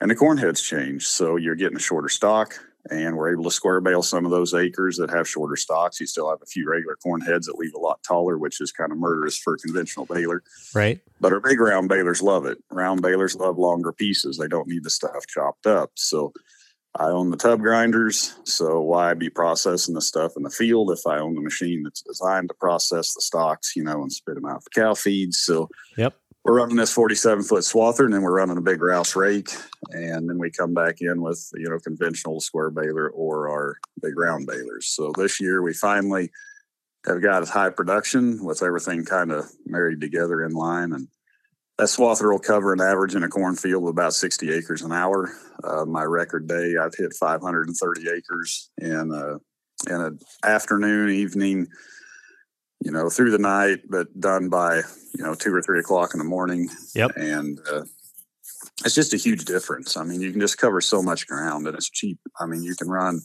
and 0.00 0.10
the 0.10 0.14
corn 0.14 0.38
heads 0.38 0.62
changed. 0.62 1.06
So 1.06 1.36
you're 1.36 1.54
getting 1.54 1.76
a 1.76 1.80
shorter 1.80 2.08
stalk 2.08 2.58
and 2.90 3.16
we're 3.16 3.32
able 3.32 3.44
to 3.44 3.50
square 3.50 3.80
bale 3.80 4.02
some 4.02 4.24
of 4.24 4.30
those 4.30 4.54
acres 4.54 4.96
that 4.96 5.10
have 5.10 5.28
shorter 5.28 5.56
stalks. 5.56 6.00
You 6.00 6.06
still 6.06 6.30
have 6.30 6.40
a 6.42 6.46
few 6.46 6.68
regular 6.68 6.96
corn 6.96 7.20
heads 7.20 7.46
that 7.46 7.58
leave 7.58 7.74
a 7.74 7.80
lot 7.80 8.02
taller, 8.02 8.38
which 8.38 8.60
is 8.60 8.72
kind 8.72 8.92
of 8.92 8.98
murderous 8.98 9.36
for 9.36 9.54
a 9.54 9.58
conventional 9.58 10.06
baler. 10.06 10.42
Right. 10.74 11.00
But 11.20 11.32
our 11.32 11.40
big 11.40 11.60
round 11.60 11.88
balers 11.88 12.22
love 12.22 12.46
it. 12.46 12.58
Round 12.70 13.02
balers 13.02 13.36
love 13.36 13.58
longer 13.58 13.92
pieces. 13.92 14.38
They 14.38 14.48
don't 14.48 14.68
need 14.68 14.84
the 14.84 14.90
stuff 14.90 15.26
chopped 15.28 15.66
up. 15.66 15.90
So 15.94 16.32
I 16.96 17.06
own 17.06 17.30
the 17.30 17.36
tub 17.36 17.60
grinders. 17.60 18.34
So 18.44 18.80
why 18.80 19.14
be 19.14 19.30
processing 19.30 19.94
the 19.94 20.00
stuff 20.00 20.32
in 20.36 20.42
the 20.42 20.50
field 20.50 20.90
if 20.90 21.06
I 21.06 21.18
own 21.18 21.34
the 21.34 21.40
machine 21.40 21.82
that's 21.82 22.02
designed 22.02 22.48
to 22.48 22.54
process 22.54 23.14
the 23.14 23.20
stalks, 23.20 23.76
you 23.76 23.84
know, 23.84 24.02
and 24.02 24.12
spit 24.12 24.34
them 24.34 24.46
out 24.46 24.64
for 24.64 24.70
cow 24.70 24.94
feeds? 24.94 25.38
So 25.38 25.68
yep 25.96 26.14
we're 26.48 26.56
running 26.56 26.76
this 26.76 26.92
47 26.92 27.44
foot 27.44 27.62
swather 27.62 28.06
and 28.06 28.14
then 28.14 28.22
we're 28.22 28.34
running 28.34 28.56
a 28.56 28.62
big 28.62 28.80
Rowse 28.80 29.14
rake. 29.14 29.50
And 29.90 30.28
then 30.30 30.38
we 30.38 30.50
come 30.50 30.72
back 30.72 31.02
in 31.02 31.20
with, 31.20 31.46
you 31.54 31.68
know, 31.68 31.78
conventional 31.78 32.40
square 32.40 32.70
baler 32.70 33.10
or 33.10 33.50
our 33.50 33.76
big 34.00 34.18
round 34.18 34.46
balers. 34.46 34.86
So 34.86 35.12
this 35.14 35.40
year 35.40 35.60
we 35.60 35.74
finally 35.74 36.30
have 37.06 37.22
got 37.22 37.42
as 37.42 37.50
high 37.50 37.68
production 37.68 38.42
with 38.42 38.62
everything 38.62 39.04
kind 39.04 39.30
of 39.30 39.44
married 39.66 40.00
together 40.00 40.42
in 40.42 40.52
line. 40.52 40.94
And 40.94 41.08
that 41.78 41.84
swather 41.84 42.30
will 42.32 42.40
cover 42.40 42.72
an 42.72 42.80
average 42.80 43.14
in 43.14 43.22
a 43.22 43.28
cornfield 43.28 43.84
of 43.84 43.88
about 43.88 44.12
60 44.12 44.52
acres 44.52 44.82
an 44.82 44.92
hour. 44.92 45.32
Uh, 45.62 45.84
my 45.84 46.02
record 46.02 46.48
day, 46.48 46.74
I've 46.76 46.94
hit 46.96 47.14
530 47.14 48.10
acres 48.10 48.70
in 48.78 49.12
a, 49.12 49.36
in 49.92 50.00
an 50.00 50.18
afternoon, 50.44 51.10
evening, 51.10 51.68
you 52.84 52.90
know, 52.90 53.08
through 53.08 53.30
the 53.30 53.38
night, 53.38 53.82
but 53.88 54.08
done 54.18 54.48
by, 54.48 54.78
you 55.14 55.22
know, 55.22 55.34
two 55.34 55.54
or 55.54 55.62
three 55.62 55.78
o'clock 55.78 56.14
in 56.14 56.18
the 56.18 56.24
morning. 56.24 56.68
Yep. 56.96 57.12
And 57.16 57.60
uh, 57.72 57.84
it's 58.84 58.94
just 58.94 59.14
a 59.14 59.16
huge 59.16 59.44
difference. 59.44 59.96
I 59.96 60.02
mean, 60.02 60.20
you 60.20 60.32
can 60.32 60.40
just 60.40 60.58
cover 60.58 60.80
so 60.80 61.00
much 61.00 61.28
ground 61.28 61.68
and 61.68 61.76
it's 61.76 61.90
cheap. 61.90 62.18
I 62.40 62.46
mean, 62.46 62.64
you 62.64 62.74
can 62.74 62.88
run, 62.88 63.20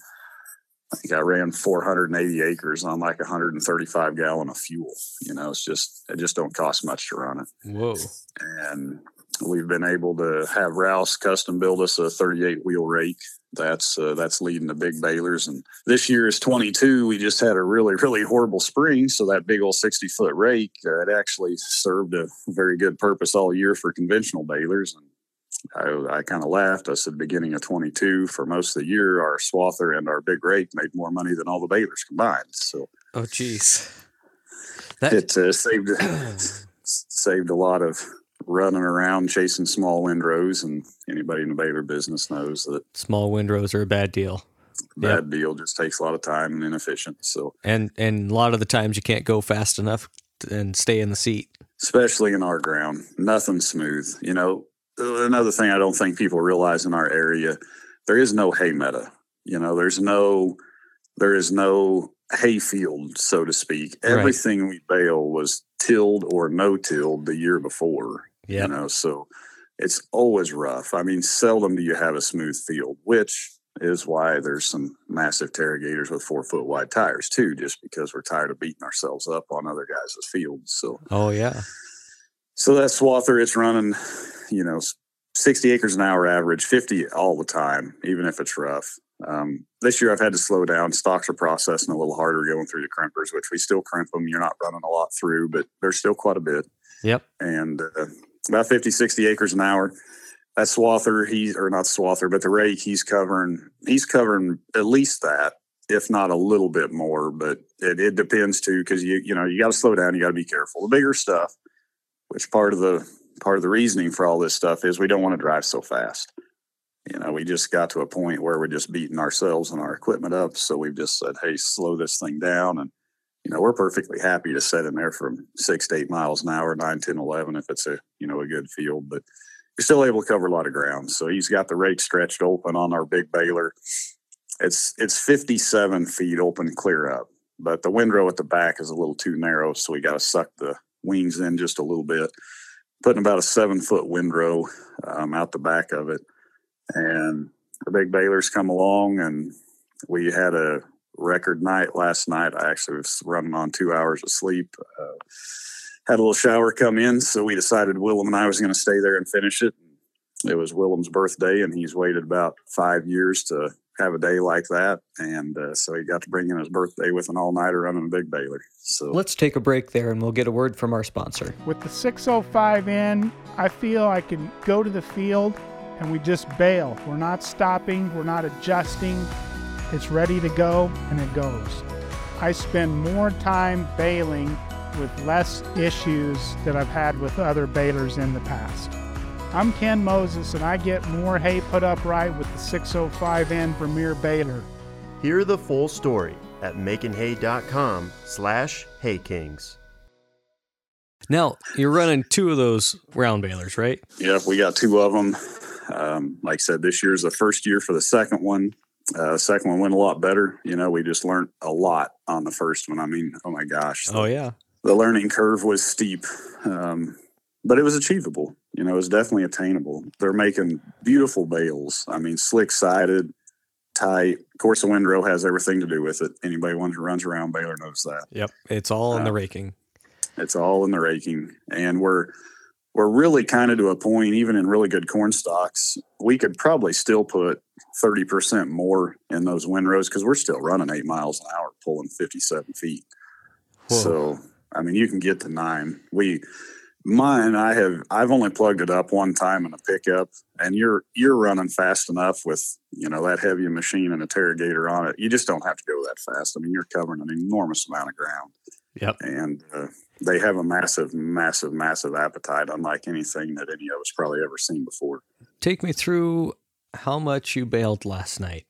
I 0.94 0.96
think 0.96 1.14
I 1.14 1.20
ran 1.20 1.52
480 1.52 2.42
acres 2.42 2.84
on 2.84 3.00
like 3.00 3.20
135 3.20 4.16
gallon 4.16 4.50
of 4.50 4.58
fuel. 4.58 4.94
You 5.22 5.34
know, 5.34 5.50
it's 5.50 5.66
just, 5.66 6.04
it 6.10 6.20
just 6.20 6.36
don't 6.36 6.54
cost 6.54 6.86
much 6.86 7.10
to 7.10 7.16
run 7.16 7.40
it. 7.40 7.48
Whoa. 7.70 7.96
And 8.40 9.00
we've 9.46 9.68
been 9.68 9.84
able 9.84 10.16
to 10.18 10.46
have 10.54 10.76
Rowse 10.76 11.18
custom 11.18 11.60
build 11.60 11.82
us 11.82 11.98
a 11.98 12.10
38 12.10 12.60
wheel 12.64 12.86
rake 12.86 13.18
that's 13.54 13.98
uh, 13.98 14.16
that's 14.16 14.42
leading 14.42 14.68
the 14.68 14.74
big 14.74 15.02
balers. 15.02 15.48
And 15.48 15.64
this 15.86 16.10
year 16.10 16.28
is 16.28 16.40
22. 16.40 17.08
We 17.08 17.18
just 17.18 17.40
had 17.40 17.56
a 17.56 17.62
really 17.62 17.96
really 17.96 18.24
horrible 18.24 18.60
spring, 18.60 19.08
so 19.10 19.26
that 19.28 19.46
big 19.46 19.62
old 19.62 19.76
60 19.76 20.08
foot 20.10 20.34
rake 20.34 20.72
uh, 20.86 21.02
it 21.02 21.10
actually 21.10 21.54
served 21.58 22.14
a 22.14 22.28
very 22.48 22.78
good 22.78 22.98
purpose 22.98 23.36
all 23.36 23.54
year 23.54 23.76
for 23.76 23.94
conventional 23.94 24.44
balers. 24.44 24.96
And 24.96 25.06
I, 25.76 26.18
I 26.18 26.24
kind 26.24 26.44
of 26.44 26.50
laughed. 26.50 26.90
I 26.90 26.94
said, 26.94 27.18
beginning 27.18 27.54
of 27.54 27.62
22, 27.62 28.28
for 28.28 28.46
most 28.46 28.76
of 28.76 28.82
the 28.82 28.88
year, 28.88 29.22
our 29.22 29.38
swather 29.38 29.98
and 29.98 30.08
our 30.08 30.22
big 30.22 30.44
rake 30.44 30.70
made 30.74 30.94
more 30.94 31.12
money 31.12 31.34
than 31.34 31.48
all 31.48 31.60
the 31.60 31.68
balers 31.68 32.04
combined. 32.04 32.52
So, 32.52 32.90
oh, 33.14 33.26
geez, 33.26 33.92
that 35.00 35.14
it 35.14 35.38
uh, 35.38 35.52
saved 35.52 35.90
saved 36.84 37.50
a 37.50 37.56
lot 37.56 37.82
of 37.82 38.00
running 38.46 38.82
around 38.82 39.30
chasing 39.30 39.66
small 39.66 40.04
windrows, 40.04 40.64
and 40.64 40.86
anybody 41.10 41.44
in 41.44 41.50
the 41.50 41.56
baler 41.56 41.82
business 41.82 42.30
knows 42.30 42.64
that 42.66 42.84
small 42.96 43.32
windrows 43.32 43.74
are 43.74 43.82
a 43.82 43.88
bad 43.88 44.12
deal. 44.12 44.46
Bad 44.98 45.26
yep. 45.26 45.30
deal. 45.30 45.56
Just 45.56 45.78
takes 45.78 46.00
a 46.00 46.04
lot 46.04 46.14
of 46.14 46.22
time 46.22 46.54
and 46.54 46.64
inefficient. 46.64 47.24
So 47.26 47.54
and 47.64 47.92
and 47.98 48.30
a 48.30 48.34
lot 48.34 48.54
of 48.54 48.60
the 48.60 48.66
times 48.66 48.96
you 48.96 49.02
can't 49.02 49.26
go 49.26 49.42
fast 49.42 49.80
enough 49.80 50.10
and 50.50 50.76
stay 50.76 51.00
in 51.00 51.10
the 51.10 51.16
seat. 51.16 51.50
Especially 51.82 52.34
in 52.34 52.44
our 52.44 52.60
ground, 52.60 53.04
nothing 53.18 53.60
smooth. 53.60 54.08
You 54.22 54.34
know, 54.34 54.66
another 54.98 55.52
thing 55.52 55.70
I 55.70 55.78
don't 55.78 55.94
think 55.94 56.18
people 56.18 56.40
realize 56.40 56.86
in 56.86 56.94
our 56.94 57.12
area, 57.12 57.58
there 58.08 58.18
is 58.18 58.34
no 58.34 58.52
hay 58.52 58.72
meadow. 58.72 59.08
You 59.46 59.60
know, 59.60 59.76
there's 59.76 60.00
no 60.00 60.58
there 61.18 61.36
is 61.36 61.52
no 61.52 62.14
hay 62.40 62.60
field, 62.60 63.18
so 63.18 63.46
to 63.46 63.54
speak. 63.54 63.98
Everything 64.04 64.68
we 64.68 64.82
bale 64.90 65.30
was 65.30 65.64
tilled 65.80 66.26
or 66.28 66.50
no 66.50 66.78
tilled 66.78 67.26
the 67.26 67.36
year 67.36 67.60
before. 67.60 68.26
Yeah. 68.48 68.64
You 68.64 68.68
know, 68.70 68.88
so 68.88 69.28
it's 69.78 70.02
always 70.12 70.54
rough. 70.54 70.94
I 70.94 71.04
mean, 71.04 71.22
seldom 71.22 71.76
do 71.76 71.84
you 71.84 71.96
have 71.96 72.16
a 72.16 72.22
smooth 72.22 72.58
field, 72.68 72.98
which 73.04 73.52
is 73.82 74.06
why 74.06 74.40
there's 74.40 74.66
some 74.66 74.96
massive 75.08 75.52
Tailgaters 75.52 76.12
with 76.12 76.24
four 76.24 76.44
foot 76.44 76.66
wide 76.66 76.92
tires 76.92 77.30
too, 77.30 77.56
just 77.56 77.82
because 77.82 78.14
we're 78.14 78.22
tired 78.22 78.52
of 78.52 78.60
beating 78.60 78.84
ourselves 78.84 79.28
up 79.28 79.46
on 79.52 79.68
other 79.68 79.88
guys' 79.88 80.16
fields. 80.32 80.74
So, 80.74 81.00
oh 81.12 81.30
yeah. 81.30 81.62
So 82.56 82.76
that 82.76 82.90
swather, 82.90 83.42
it's 83.42 83.56
running, 83.56 83.96
you 84.54 84.64
know, 84.64 84.80
60 85.36 85.72
acres 85.72 85.96
an 85.96 86.02
hour 86.02 86.28
average, 86.28 86.66
50 86.66 87.08
all 87.10 87.38
the 87.38 87.46
time, 87.46 87.96
even 88.04 88.26
if 88.26 88.40
it's 88.40 88.58
rough. 88.58 88.98
Um, 89.28 89.66
this 89.82 90.02
year 90.02 90.12
I've 90.12 90.20
had 90.20 90.34
to 90.34 90.38
slow 90.38 90.66
down. 90.66 90.92
Stalks 90.92 91.30
are 91.30 91.34
processing 91.34 91.94
a 91.94 91.98
little 91.98 92.16
harder 92.16 92.46
going 92.46 92.66
through 92.66 92.82
the 92.82 92.88
crimpers, 92.88 93.34
which 93.34 93.50
we 93.52 93.58
still 93.58 93.82
crimp 93.82 94.10
them. 94.12 94.28
You're 94.28 94.40
not 94.40 94.56
running 94.62 94.82
a 94.84 94.90
lot 94.90 95.10
through, 95.18 95.50
but 95.50 95.66
there's 95.82 95.98
still 95.98 96.14
quite 96.14 96.38
a 96.38 96.42
bit. 96.42 96.68
Yep. 97.04 97.24
And 97.40 97.82
uh, 97.82 98.06
about 98.48 98.68
50, 98.68 98.92
60 98.92 99.28
acres 99.28 99.54
an 99.54 99.62
hour. 99.62 99.94
That 100.56 100.68
swather, 100.68 101.28
he's 101.28 101.56
or 101.56 101.70
not 101.72 101.86
swather, 101.86 102.30
but 102.30 102.44
the 102.44 102.50
rake, 102.50 102.80
he's 102.80 103.02
covering, 103.02 103.70
he's 103.88 104.06
covering 104.06 104.60
at 104.76 104.86
least 104.86 105.24
that, 105.24 105.54
if 105.90 106.12
not 106.12 106.30
a 106.30 106.36
little 106.36 106.70
bit 106.70 106.92
more. 106.92 107.32
But 107.32 107.58
it, 107.80 108.00
it 108.00 108.16
depends 108.16 108.62
too, 108.62 108.82
because 108.82 109.04
you 109.04 109.20
you 109.26 109.34
know 109.34 109.46
you 109.46 109.60
got 109.60 109.72
to 109.72 109.78
slow 109.78 109.96
down. 109.96 110.14
You 110.14 110.22
got 110.22 110.28
to 110.28 110.34
be 110.34 110.46
careful. 110.46 110.82
The 110.82 110.96
bigger 110.96 111.16
stuff, 111.16 111.56
which 112.28 112.52
part 112.52 112.72
of 112.72 112.80
the 112.80 113.04
part 113.44 113.58
of 113.58 113.62
the 113.62 113.70
reasoning 113.70 114.12
for 114.12 114.26
all 114.26 114.40
this 114.40 114.56
stuff 114.56 114.86
is 114.86 115.00
we 115.00 115.08
don't 115.08 115.22
want 115.22 115.34
to 115.34 115.42
drive 115.42 115.66
so 115.66 115.82
fast. 115.82 116.32
You 117.12 117.20
know, 117.20 117.34
we 117.34 117.44
just 117.44 117.70
got 117.72 117.90
to 117.92 118.00
a 118.00 118.08
point 118.08 118.42
where 118.42 118.58
we're 118.58 118.68
just 118.68 118.92
beating 118.92 119.20
ourselves 119.20 119.72
and 119.72 119.82
our 119.82 119.94
equipment 119.94 120.34
up. 120.34 120.56
So 120.56 120.78
we've 120.78 120.96
just 120.96 121.20
said, 121.20 121.36
hey, 121.42 121.58
slow 121.58 121.98
this 121.98 122.18
thing 122.18 122.40
down. 122.40 122.80
And, 122.80 122.90
you 123.44 123.52
know, 123.52 123.60
we're 123.60 123.74
perfectly 123.74 124.20
happy 124.20 124.54
to 124.54 124.62
set 124.62 124.86
in 124.86 124.96
there 124.96 125.12
from 125.12 125.46
six 125.58 125.88
to 125.90 125.96
eight 125.96 126.10
miles 126.10 126.44
an 126.44 126.50
hour, 126.50 126.76
nine, 126.76 127.00
10, 127.00 127.18
11, 127.18 127.58
if 127.58 127.66
it's 127.68 127.86
a, 127.88 128.00
you 128.20 128.28
know, 128.28 128.40
a 128.40 128.48
good 128.48 128.70
field. 128.72 129.10
But 129.10 129.24
you're 129.78 129.84
still 129.84 130.06
able 130.06 130.22
to 130.22 130.28
cover 130.28 130.46
a 130.46 130.52
lot 130.52 130.68
of 130.68 130.74
ground. 130.74 131.12
So 131.12 131.28
he's 131.28 131.50
got 131.50 131.68
the 131.68 131.76
rake 131.76 132.00
stretched 132.00 132.42
open 132.42 132.78
on 132.78 132.94
our 132.94 133.06
big 133.06 133.32
baler. 133.32 133.74
It's 134.60 134.94
it's 134.98 135.20
57 135.20 136.06
feet 136.06 136.40
open 136.40 136.74
clear 136.76 137.12
up, 137.12 137.28
but 137.60 137.82
the 137.82 137.92
windrow 137.92 138.30
at 138.30 138.38
the 138.38 138.44
back 138.44 138.80
is 138.80 138.92
a 138.92 138.96
little 138.96 139.16
too 139.16 139.36
narrow, 139.36 139.74
so 139.74 139.92
we 139.92 140.00
got 140.00 140.14
to 140.14 140.20
suck 140.20 140.50
the 140.58 140.76
wings 141.04 141.40
in 141.40 141.58
just 141.58 141.80
a 141.80 141.84
little 141.84 142.04
bit. 142.04 142.30
Putting 143.04 143.20
about 143.20 143.40
a 143.40 143.44
seven 143.44 143.82
foot 143.82 144.08
windrow 144.08 144.66
um, 145.06 145.34
out 145.34 145.52
the 145.52 145.60
back 145.60 145.92
of 145.92 146.10
it, 146.10 146.22
and 146.96 147.50
the 147.86 147.92
big 147.92 148.12
balers 148.12 148.50
come 148.50 148.70
along, 148.70 149.20
and 149.20 149.52
we 150.08 150.32
had 150.32 150.54
a 150.54 150.82
record 151.18 151.62
night 151.62 151.96
last 151.96 152.28
night. 152.28 152.54
I 152.56 152.72
actually 152.72 152.98
was 152.98 153.22
running 153.26 153.54
on 153.54 153.72
two 153.72 153.94
hours 153.94 154.24
of 154.24 154.32
sleep. 154.32 154.76
Uh, 155.00 155.18
had 156.08 156.16
a 156.16 156.22
little 156.22 156.34
shower 156.34 156.72
come 156.72 156.98
in, 156.98 157.22
so 157.22 157.44
we 157.44 157.56
decided 157.56 157.98
Willem 157.98 158.28
and 158.28 158.36
I 158.36 158.48
was 158.48 158.60
going 158.60 158.74
to 158.74 158.80
stay 158.80 159.00
there 159.00 159.18
and 159.18 159.28
finish 159.28 159.62
it. 159.62 159.74
It 160.46 160.58
was 160.58 160.74
Willem's 160.74 161.10
birthday, 161.10 161.62
and 161.62 161.74
he's 161.74 161.96
waited 161.96 162.24
about 162.24 162.56
five 162.68 163.08
years 163.08 163.44
to 163.46 163.70
have 164.00 164.14
a 164.14 164.18
day 164.18 164.40
like 164.40 164.66
that, 164.70 165.00
and 165.20 165.56
uh, 165.58 165.76
so 165.76 165.94
he 165.94 166.04
got 166.04 166.22
to 166.24 166.30
bring 166.30 166.50
in 166.50 166.58
his 166.58 166.70
birthday 166.70 167.12
with 167.12 167.30
an 167.30 167.38
all-nighter 167.38 167.82
running 167.82 168.06
a 168.06 168.10
big 168.10 168.32
baler. 168.32 168.60
So 168.80 169.12
let's 169.12 169.36
take 169.36 169.56
a 169.56 169.60
break 169.60 169.92
there, 169.92 170.12
and 170.12 170.22
we'll 170.22 170.32
get 170.32 170.48
a 170.48 170.52
word 170.52 170.76
from 170.76 170.94
our 170.94 171.04
sponsor. 171.04 171.54
With 171.66 171.80
the 171.80 171.90
605N, 171.90 173.32
I 173.58 173.68
feel 173.68 174.08
I 174.08 174.22
can 174.22 174.52
go 174.66 174.82
to 174.82 174.90
the 174.90 175.02
field 175.02 175.54
and 176.00 176.12
we 176.12 176.20
just 176.20 176.48
bale. 176.58 176.98
We're 177.08 177.18
not 177.18 177.44
stopping, 177.44 178.14
we're 178.16 178.24
not 178.24 178.46
adjusting. 178.46 179.26
It's 179.92 180.10
ready 180.10 180.40
to 180.40 180.50
go, 180.50 180.92
and 181.10 181.20
it 181.20 181.34
goes. 181.34 181.84
I 182.42 182.52
spend 182.52 182.98
more 183.14 183.32
time 183.32 183.88
baling 183.96 184.58
with 185.00 185.26
less 185.26 185.64
issues 185.78 186.56
that 186.66 186.76
I've 186.76 186.88
had 186.88 187.20
with 187.20 187.40
other 187.40 187.68
balers 187.68 188.18
in 188.18 188.34
the 188.34 188.40
past. 188.42 188.92
I'm 189.54 189.72
Ken 189.74 190.04
Moses, 190.04 190.56
and 190.56 190.64
I 190.64 190.78
get 190.78 191.08
more 191.10 191.38
hay 191.38 191.62
put 191.62 191.84
up 191.84 192.04
right 192.04 192.36
with 192.36 192.52
the 192.54 192.80
605N 192.80 193.76
Vermeer 193.76 194.16
baler. 194.16 194.64
Hear 195.22 195.46
the 195.46 195.60
full 195.60 195.88
story 195.88 196.34
at 196.64 196.74
makinhay.com 196.74 198.12
slash 198.26 198.88
haykings. 199.00 199.78
Now, 201.30 201.58
you're 201.78 201.92
running 201.92 202.24
two 202.30 202.50
of 202.50 202.58
those 202.58 203.00
round 203.14 203.44
balers, 203.44 203.78
right? 203.78 204.00
Yeah, 204.18 204.40
we 204.48 204.58
got 204.58 204.76
two 204.76 205.00
of 205.00 205.14
them. 205.14 205.38
Um, 205.94 206.40
like 206.42 206.56
I 206.56 206.58
said, 206.58 206.82
this 206.82 207.04
year 207.04 207.14
is 207.14 207.22
the 207.22 207.30
first 207.30 207.68
year 207.68 207.80
for 207.80 207.94
the 207.94 208.02
second 208.02 208.42
one. 208.42 208.74
Uh, 209.16 209.38
second 209.38 209.70
one 209.70 209.80
went 209.80 209.94
a 209.94 209.98
lot 209.98 210.20
better. 210.20 210.60
You 210.66 210.76
know, 210.76 210.90
we 210.90 211.04
just 211.04 211.26
learned 211.26 211.50
a 211.62 211.72
lot 211.72 212.14
on 212.28 212.44
the 212.44 212.52
first 212.52 212.90
one. 212.90 213.00
I 213.00 213.06
mean, 213.06 213.34
oh 213.46 213.52
my 213.52 213.66
gosh. 213.66 214.08
The, 214.08 214.18
oh, 214.18 214.24
yeah. 214.24 214.52
The 214.84 214.96
learning 214.96 215.30
curve 215.30 215.64
was 215.64 215.86
steep, 215.86 216.26
um, 216.66 217.16
but 217.64 217.78
it 217.78 217.84
was 217.84 217.96
achievable. 217.96 218.56
You 218.74 218.84
know, 218.84 218.98
is 218.98 219.10
definitely 219.10 219.44
attainable. 219.44 220.04
They're 220.20 220.34
making 220.34 220.82
beautiful 221.04 221.46
bales. 221.46 222.06
I 222.08 222.18
mean, 222.18 222.38
slick 222.38 222.72
sided, 222.72 223.32
tight. 223.94 224.38
Of 224.38 224.58
course, 224.58 224.82
the 224.82 224.88
windrow 224.88 225.24
has 225.24 225.46
everything 225.46 225.80
to 225.80 225.86
do 225.86 226.02
with 226.02 226.22
it. 226.22 226.32
Anybody 226.44 226.74
who 226.74 227.02
runs 227.02 227.26
around 227.26 227.52
baler 227.52 227.76
knows 227.80 228.02
that. 228.04 228.26
Yep. 228.32 228.52
It's 228.70 228.92
all 228.92 229.18
in 229.18 229.24
the 229.24 229.30
uh, 229.30 229.34
raking. 229.34 229.74
It's 230.38 230.56
all 230.56 230.84
in 230.86 230.92
the 230.92 231.00
raking. 231.00 231.52
And 231.72 232.02
we're, 232.02 232.28
we're 232.94 233.10
really 233.10 233.44
kind 233.44 233.72
of 233.72 233.78
to 233.78 233.90
a 233.90 233.96
point, 233.96 234.34
even 234.34 234.56
in 234.56 234.68
really 234.68 234.90
good 234.90 235.08
corn 235.08 235.32
stalks, 235.32 235.98
we 236.20 236.38
could 236.38 236.58
probably 236.58 236.94
still 236.94 237.24
put 237.24 237.62
30% 238.04 238.70
more 238.70 239.18
in 239.30 239.46
those 239.46 239.68
windrows 239.68 240.10
because 240.10 240.24
we're 240.24 240.36
still 240.36 240.60
running 240.60 240.90
eight 240.90 241.06
miles 241.06 241.40
an 241.40 241.48
hour, 241.56 241.72
pulling 241.84 242.08
57 242.08 242.74
feet. 242.74 243.06
Whoa. 243.90 243.98
So, 243.98 244.40
I 244.72 244.82
mean, 244.82 244.96
you 244.96 245.08
can 245.08 245.20
get 245.20 245.40
to 245.42 245.50
nine. 245.50 246.02
We, 246.12 246.42
mine, 247.06 247.56
I 247.56 247.74
have, 247.74 248.04
I've 248.10 248.32
only 248.32 248.50
plugged 248.50 248.82
it 248.82 248.90
up 248.90 249.12
one 249.12 249.34
time 249.34 249.66
in 249.66 249.74
a 249.74 249.78
pickup 249.78 250.30
and 250.60 250.76
you're, 250.76 251.04
you're 251.16 251.38
running 251.38 251.70
fast 251.70 252.10
enough 252.10 252.42
with, 252.46 252.78
you 252.92 253.10
know, 253.10 253.26
that 253.28 253.40
heavy 253.40 253.68
machine 253.68 254.12
and 254.12 254.24
a 254.24 254.28
Tailgater 254.28 254.90
on 254.92 255.08
it. 255.08 255.16
You 255.18 255.30
just 255.30 255.48
don't 255.48 255.66
have 255.66 255.78
to 255.78 255.84
go 255.88 256.02
that 256.04 256.20
fast. 256.20 256.56
I 256.58 256.62
mean, 256.62 256.72
you're 256.72 256.88
covering 256.94 257.22
an 257.22 257.30
enormous 257.30 257.88
amount 257.88 258.10
of 258.10 258.16
ground. 258.16 258.52
Yep. 259.02 259.18
And, 259.22 259.64
uh, 259.74 259.88
they 260.22 260.40
have 260.40 260.56
a 260.56 260.64
massive, 260.64 261.14
massive, 261.14 261.74
massive 261.74 262.16
appetite, 262.16 262.70
unlike 262.72 263.08
anything 263.08 263.56
that 263.56 263.68
any 263.70 263.88
of 263.90 264.00
us 264.00 264.12
probably 264.16 264.40
ever 264.46 264.58
seen 264.58 264.86
before. 264.86 265.22
Take 265.60 265.84
me 265.84 265.92
through 265.92 266.54
how 266.94 267.20
much 267.20 267.56
you 267.56 267.66
baled 267.66 268.06
last 268.06 268.40
night, 268.40 268.66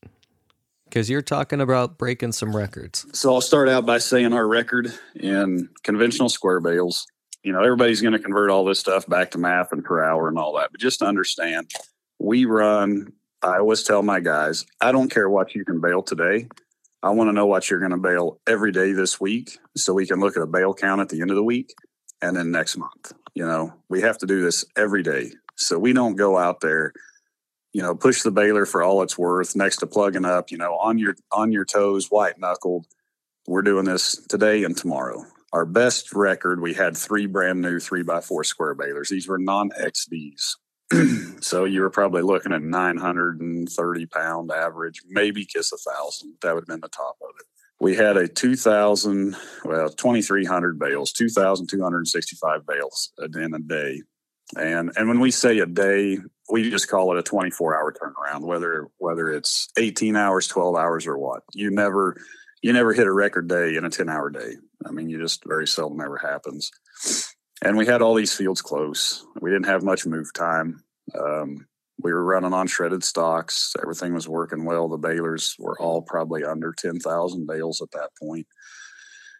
because 0.86 1.10
you're 1.10 1.22
talking 1.22 1.62
about 1.62 1.98
breaking 2.00 2.32
some 2.32 2.56
records. 2.56 3.06
So 3.12 3.36
I'll 3.36 3.42
start 3.42 3.70
out 3.70 3.86
by 3.86 4.00
saying 4.00 4.34
our 4.34 4.48
record 4.48 4.94
in 5.16 5.70
conventional 5.84 6.30
square 6.30 6.62
bales. 6.62 7.06
You 7.44 7.52
know, 7.52 7.62
everybody's 7.62 8.02
going 8.02 8.14
to 8.14 8.20
convert 8.20 8.50
all 8.50 8.64
this 8.64 8.80
stuff 8.80 9.08
back 9.08 9.32
to 9.32 9.38
math 9.38 9.72
and 9.74 9.84
per 9.84 10.04
hour 10.04 10.30
and 10.30 10.38
all 10.38 10.56
that, 10.58 10.72
but 10.72 10.80
just 10.80 11.00
to 11.00 11.06
understand, 11.06 11.72
we 12.20 12.46
run. 12.46 13.12
I 13.42 13.58
always 13.58 13.84
tell 13.84 14.02
my 14.02 14.22
guys, 14.22 14.66
I 14.80 14.94
don't 14.94 15.12
care 15.12 15.30
what 15.30 15.54
you 15.54 15.66
can 15.66 15.82
bale 15.82 16.02
today. 16.02 16.48
I 17.04 17.10
want 17.10 17.28
to 17.28 17.34
know 17.34 17.46
what 17.46 17.70
you're 17.70 17.80
going 17.80 17.92
to 17.92 17.98
bale 17.98 18.40
every 18.48 18.72
day 18.72 18.94
this 18.94 19.20
week 19.20 19.58
so 19.76 19.94
we 19.94 20.08
can 20.08 20.22
look 20.22 20.38
at 20.38 20.44
a 20.44 20.48
bale 20.48 20.74
count 20.74 21.02
at 21.02 21.10
the 21.10 21.20
end 21.20 21.32
of 21.32 21.36
the 21.36 21.44
week 21.44 21.74
and 22.22 22.38
then 22.38 22.50
next 22.50 22.78
month. 22.78 23.12
You 23.36 23.46
know, 23.46 23.74
we 23.90 24.02
have 24.02 24.18
to 24.20 24.26
do 24.26 24.42
this 24.42 24.64
every 24.78 25.04
day. 25.04 25.32
So 25.56 25.78
we 25.78 25.92
don't 25.92 26.16
go 26.16 26.38
out 26.38 26.62
there, 26.62 26.94
you 27.74 27.82
know, 27.82 27.94
push 27.94 28.22
the 28.22 28.32
baler 28.32 28.66
for 28.66 28.82
all 28.82 29.02
it's 29.02 29.18
worth 29.18 29.54
next 29.54 29.78
to 29.78 29.88
plugging 29.88 30.24
up, 30.24 30.50
you 30.50 30.58
know, 30.58 30.76
on 30.76 30.98
your 30.98 31.16
on 31.34 31.52
your 31.52 31.66
toes, 31.66 32.08
white 32.08 32.40
knuckled. 32.40 32.86
We're 33.48 33.62
doing 33.64 33.84
this 33.84 34.16
today 34.28 34.64
and 34.64 34.78
tomorrow. 34.78 35.26
Our 35.54 35.66
best 35.66 36.14
record, 36.14 36.62
we 36.62 36.74
had 36.74 36.98
three 36.98 37.28
brand 37.28 37.62
new 37.62 37.80
three 37.80 38.02
by 38.02 38.22
four 38.22 38.44
square 38.44 38.74
balers. 38.74 39.10
These 39.10 39.28
were 39.28 39.38
non 39.38 39.70
XDs. 39.70 40.56
so 41.44 41.66
you 41.66 41.82
were 41.82 41.92
probably 41.92 42.24
looking 42.24 42.52
at 42.52 42.64
930 42.64 44.06
pound 44.08 44.52
average, 44.52 45.02
maybe 45.08 45.46
kiss 45.46 45.72
a 45.72 45.78
thousand. 45.78 46.34
That 46.42 46.56
would 46.56 46.62
have 46.62 46.68
been 46.68 46.82
the 46.82 46.90
top 46.90 47.18
of 47.22 47.30
it. 47.40 47.46
We 47.80 47.96
had 47.96 48.18
a 48.18 48.28
2,000, 48.28 49.36
well, 49.64 49.90
2,300 49.90 50.80
bales, 50.80 51.12
2,265 51.12 52.66
bales 52.66 53.12
in 53.20 53.54
a 53.54 53.60
day. 53.60 54.02
And 54.58 54.92
and 54.96 55.08
when 55.08 55.20
we 55.20 55.30
say 55.30 55.60
a 55.60 55.66
day, 55.68 56.18
we 56.50 56.70
just 56.70 56.90
call 56.90 57.12
it 57.12 57.20
a 57.20 57.24
24 57.24 57.78
hour 57.78 57.94
turnaround, 57.94 58.42
whether 58.42 58.88
whether 58.98 59.30
it's 59.30 59.70
18 59.78 60.16
hours, 60.16 60.48
12 60.48 60.76
hours, 60.76 61.06
or 61.06 61.18
what. 61.18 61.44
You 61.54 61.70
never 61.70 62.18
you 62.64 62.74
never 62.74 62.94
hit 62.94 63.06
a 63.06 63.12
record 63.12 63.48
day 63.48 63.76
in 63.76 63.86
a 63.86 63.90
10 63.90 64.10
hour 64.10 64.32
day. 64.32 64.54
I 64.86 64.92
mean, 64.92 65.10
you 65.10 65.20
just 65.20 65.44
very 65.46 65.68
seldom 65.68 66.02
ever 66.02 66.18
happens 66.18 66.72
and 67.64 67.78
we 67.78 67.86
had 67.86 68.02
all 68.02 68.14
these 68.14 68.36
fields 68.36 68.62
close. 68.62 69.26
We 69.40 69.50
didn't 69.50 69.68
have 69.68 69.84
much 69.84 70.06
move 70.06 70.34
time. 70.34 70.84
Um, 71.18 71.66
we 72.02 72.12
were 72.12 72.26
running 72.26 72.52
on 72.54 72.68
shredded 72.68 73.04
stalks. 73.04 73.74
Everything 73.82 74.14
was 74.14 74.28
working 74.28 74.66
well. 74.66 74.90
The 74.90 74.98
balers 74.98 75.56
were 75.58 75.80
all 75.80 76.02
probably 76.02 76.44
under 76.44 76.74
10,000 76.74 77.48
bales 77.48 77.82
at 77.82 77.92
that 77.92 78.10
point. 78.22 78.46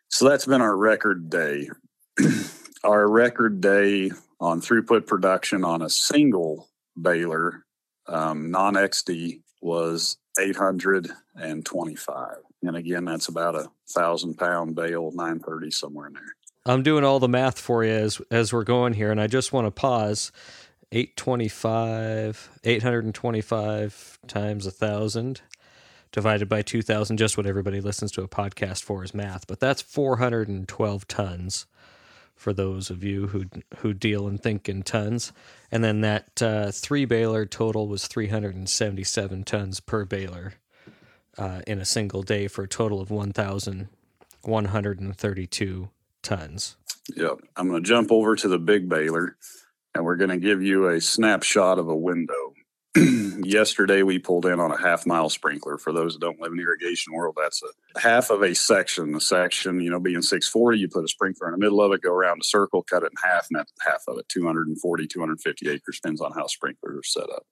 So 0.10 0.30
that's 0.30 0.46
been 0.46 0.62
our 0.62 0.78
record 0.78 1.30
day. 1.30 1.68
our 2.84 3.10
record 3.10 3.60
day 3.60 4.12
on 4.40 4.62
throughput 4.62 5.06
production 5.06 5.66
on 5.66 5.82
a 5.82 5.90
single 5.90 6.70
baler, 7.02 7.66
um, 8.08 8.52
non 8.52 8.76
XD, 8.76 9.42
was 9.62 10.18
825. 10.40 12.36
And 12.64 12.76
again, 12.76 13.06
that's 13.06 13.28
about 13.28 13.56
a 13.56 13.70
thousand 13.90 14.36
pound 14.36 14.76
bale, 14.76 15.12
930, 15.12 15.72
somewhere 15.72 16.08
in 16.08 16.14
there. 16.14 16.36
I'm 16.66 16.84
doing 16.84 17.04
all 17.04 17.20
the 17.20 17.28
math 17.28 17.60
for 17.60 17.84
you 17.84 17.92
as 17.92 18.22
as 18.32 18.54
we're 18.54 18.64
going 18.64 18.94
here, 18.94 19.12
and 19.12 19.20
I 19.20 19.28
just 19.28 19.52
want 19.52 19.68
to 19.68 19.72
pause 19.72 20.32
825, 20.92 22.60
825 22.64 24.20
times 24.28 24.66
a 24.66 24.72
thousand 24.72 25.42
divided 26.14 26.48
by 26.48 26.62
2000, 26.62 27.18
just 27.18 27.36
what 27.36 27.48
everybody 27.48 27.82
listens 27.82 28.12
to 28.14 28.22
a 28.22 28.28
podcast 28.28 28.84
for 28.84 29.04
is 29.04 29.14
math, 29.14 29.48
but 29.48 29.60
that's 29.60 29.82
412 29.82 31.08
tons 31.08 31.66
for 32.36 32.54
those 32.54 32.90
of 32.90 33.04
you 33.04 33.28
who 33.28 33.46
who 33.78 33.94
deal 33.94 34.28
and 34.28 34.42
think 34.42 34.70
in 34.70 34.84
tons. 34.84 35.34
And 35.72 35.84
then 35.84 36.02
that 36.02 36.42
uh, 36.42 36.72
three 36.72 37.06
baler 37.06 37.46
total 37.46 37.88
was 37.88 38.08
377 38.08 39.44
tons 39.44 39.80
per 39.80 40.06
baler 40.06 40.54
uh, 41.38 41.62
in 41.68 41.80
a 41.80 41.86
single 41.86 42.24
day 42.24 42.48
for 42.48 42.64
a 42.64 42.68
total 42.68 43.02
of 43.02 43.12
1,132 43.12 45.90
tons. 46.22 46.78
Yep. 47.16 47.40
I'm 47.56 47.70
going 47.70 47.84
to 47.84 47.88
jump 47.88 48.12
over 48.12 48.36
to 48.36 48.48
the 48.48 48.60
big 48.60 48.88
baler 48.88 49.36
and 49.96 50.06
we're 50.06 50.16
going 50.16 50.30
to 50.30 50.38
give 50.38 50.62
you 50.62 50.88
a 50.88 51.02
snapshot 51.02 51.80
of 51.80 51.88
a 51.88 51.96
window. 51.96 52.54
Yesterday, 53.44 54.04
we 54.04 54.20
pulled 54.20 54.46
in 54.46 54.60
on 54.60 54.72
a 54.72 54.80
half 54.80 55.06
mile 55.06 55.30
sprinkler. 55.30 55.78
For 55.78 55.92
those 55.92 56.14
that 56.14 56.22
don't 56.22 56.40
live 56.40 56.52
in 56.52 56.58
the 56.58 56.64
irrigation 56.64 57.14
world, 57.14 57.36
that's 57.42 57.62
a 57.96 58.00
half 58.00 58.30
of 58.30 58.44
a 58.44 58.54
section. 58.54 59.12
The 59.12 59.22
section, 59.22 59.82
you 59.82 59.90
know, 59.90 60.00
being 60.00 60.22
640, 60.22 60.80
you 60.80 60.88
put 60.88 61.04
a 61.04 61.08
sprinkler 61.08 61.48
in 61.48 61.54
the 61.54 61.58
middle 61.58 61.82
of 61.82 61.92
it, 61.92 62.02
go 62.02 62.12
around 62.12 62.42
a 62.42 62.44
circle, 62.44 62.84
cut 62.84 63.04
it 63.04 63.12
in 63.12 63.32
half, 63.32 63.48
and 63.50 63.60
that's 63.60 63.74
half 63.82 64.04
of 64.08 64.20
it 64.20 64.30
240, 64.30 65.08
250 65.08 65.70
acres, 65.70 66.00
depends 66.00 66.22
on 66.22 66.34
how 66.34 66.46
sprinklers 66.46 66.98
are 66.98 67.04
set 67.04 67.30
up. 67.32 67.46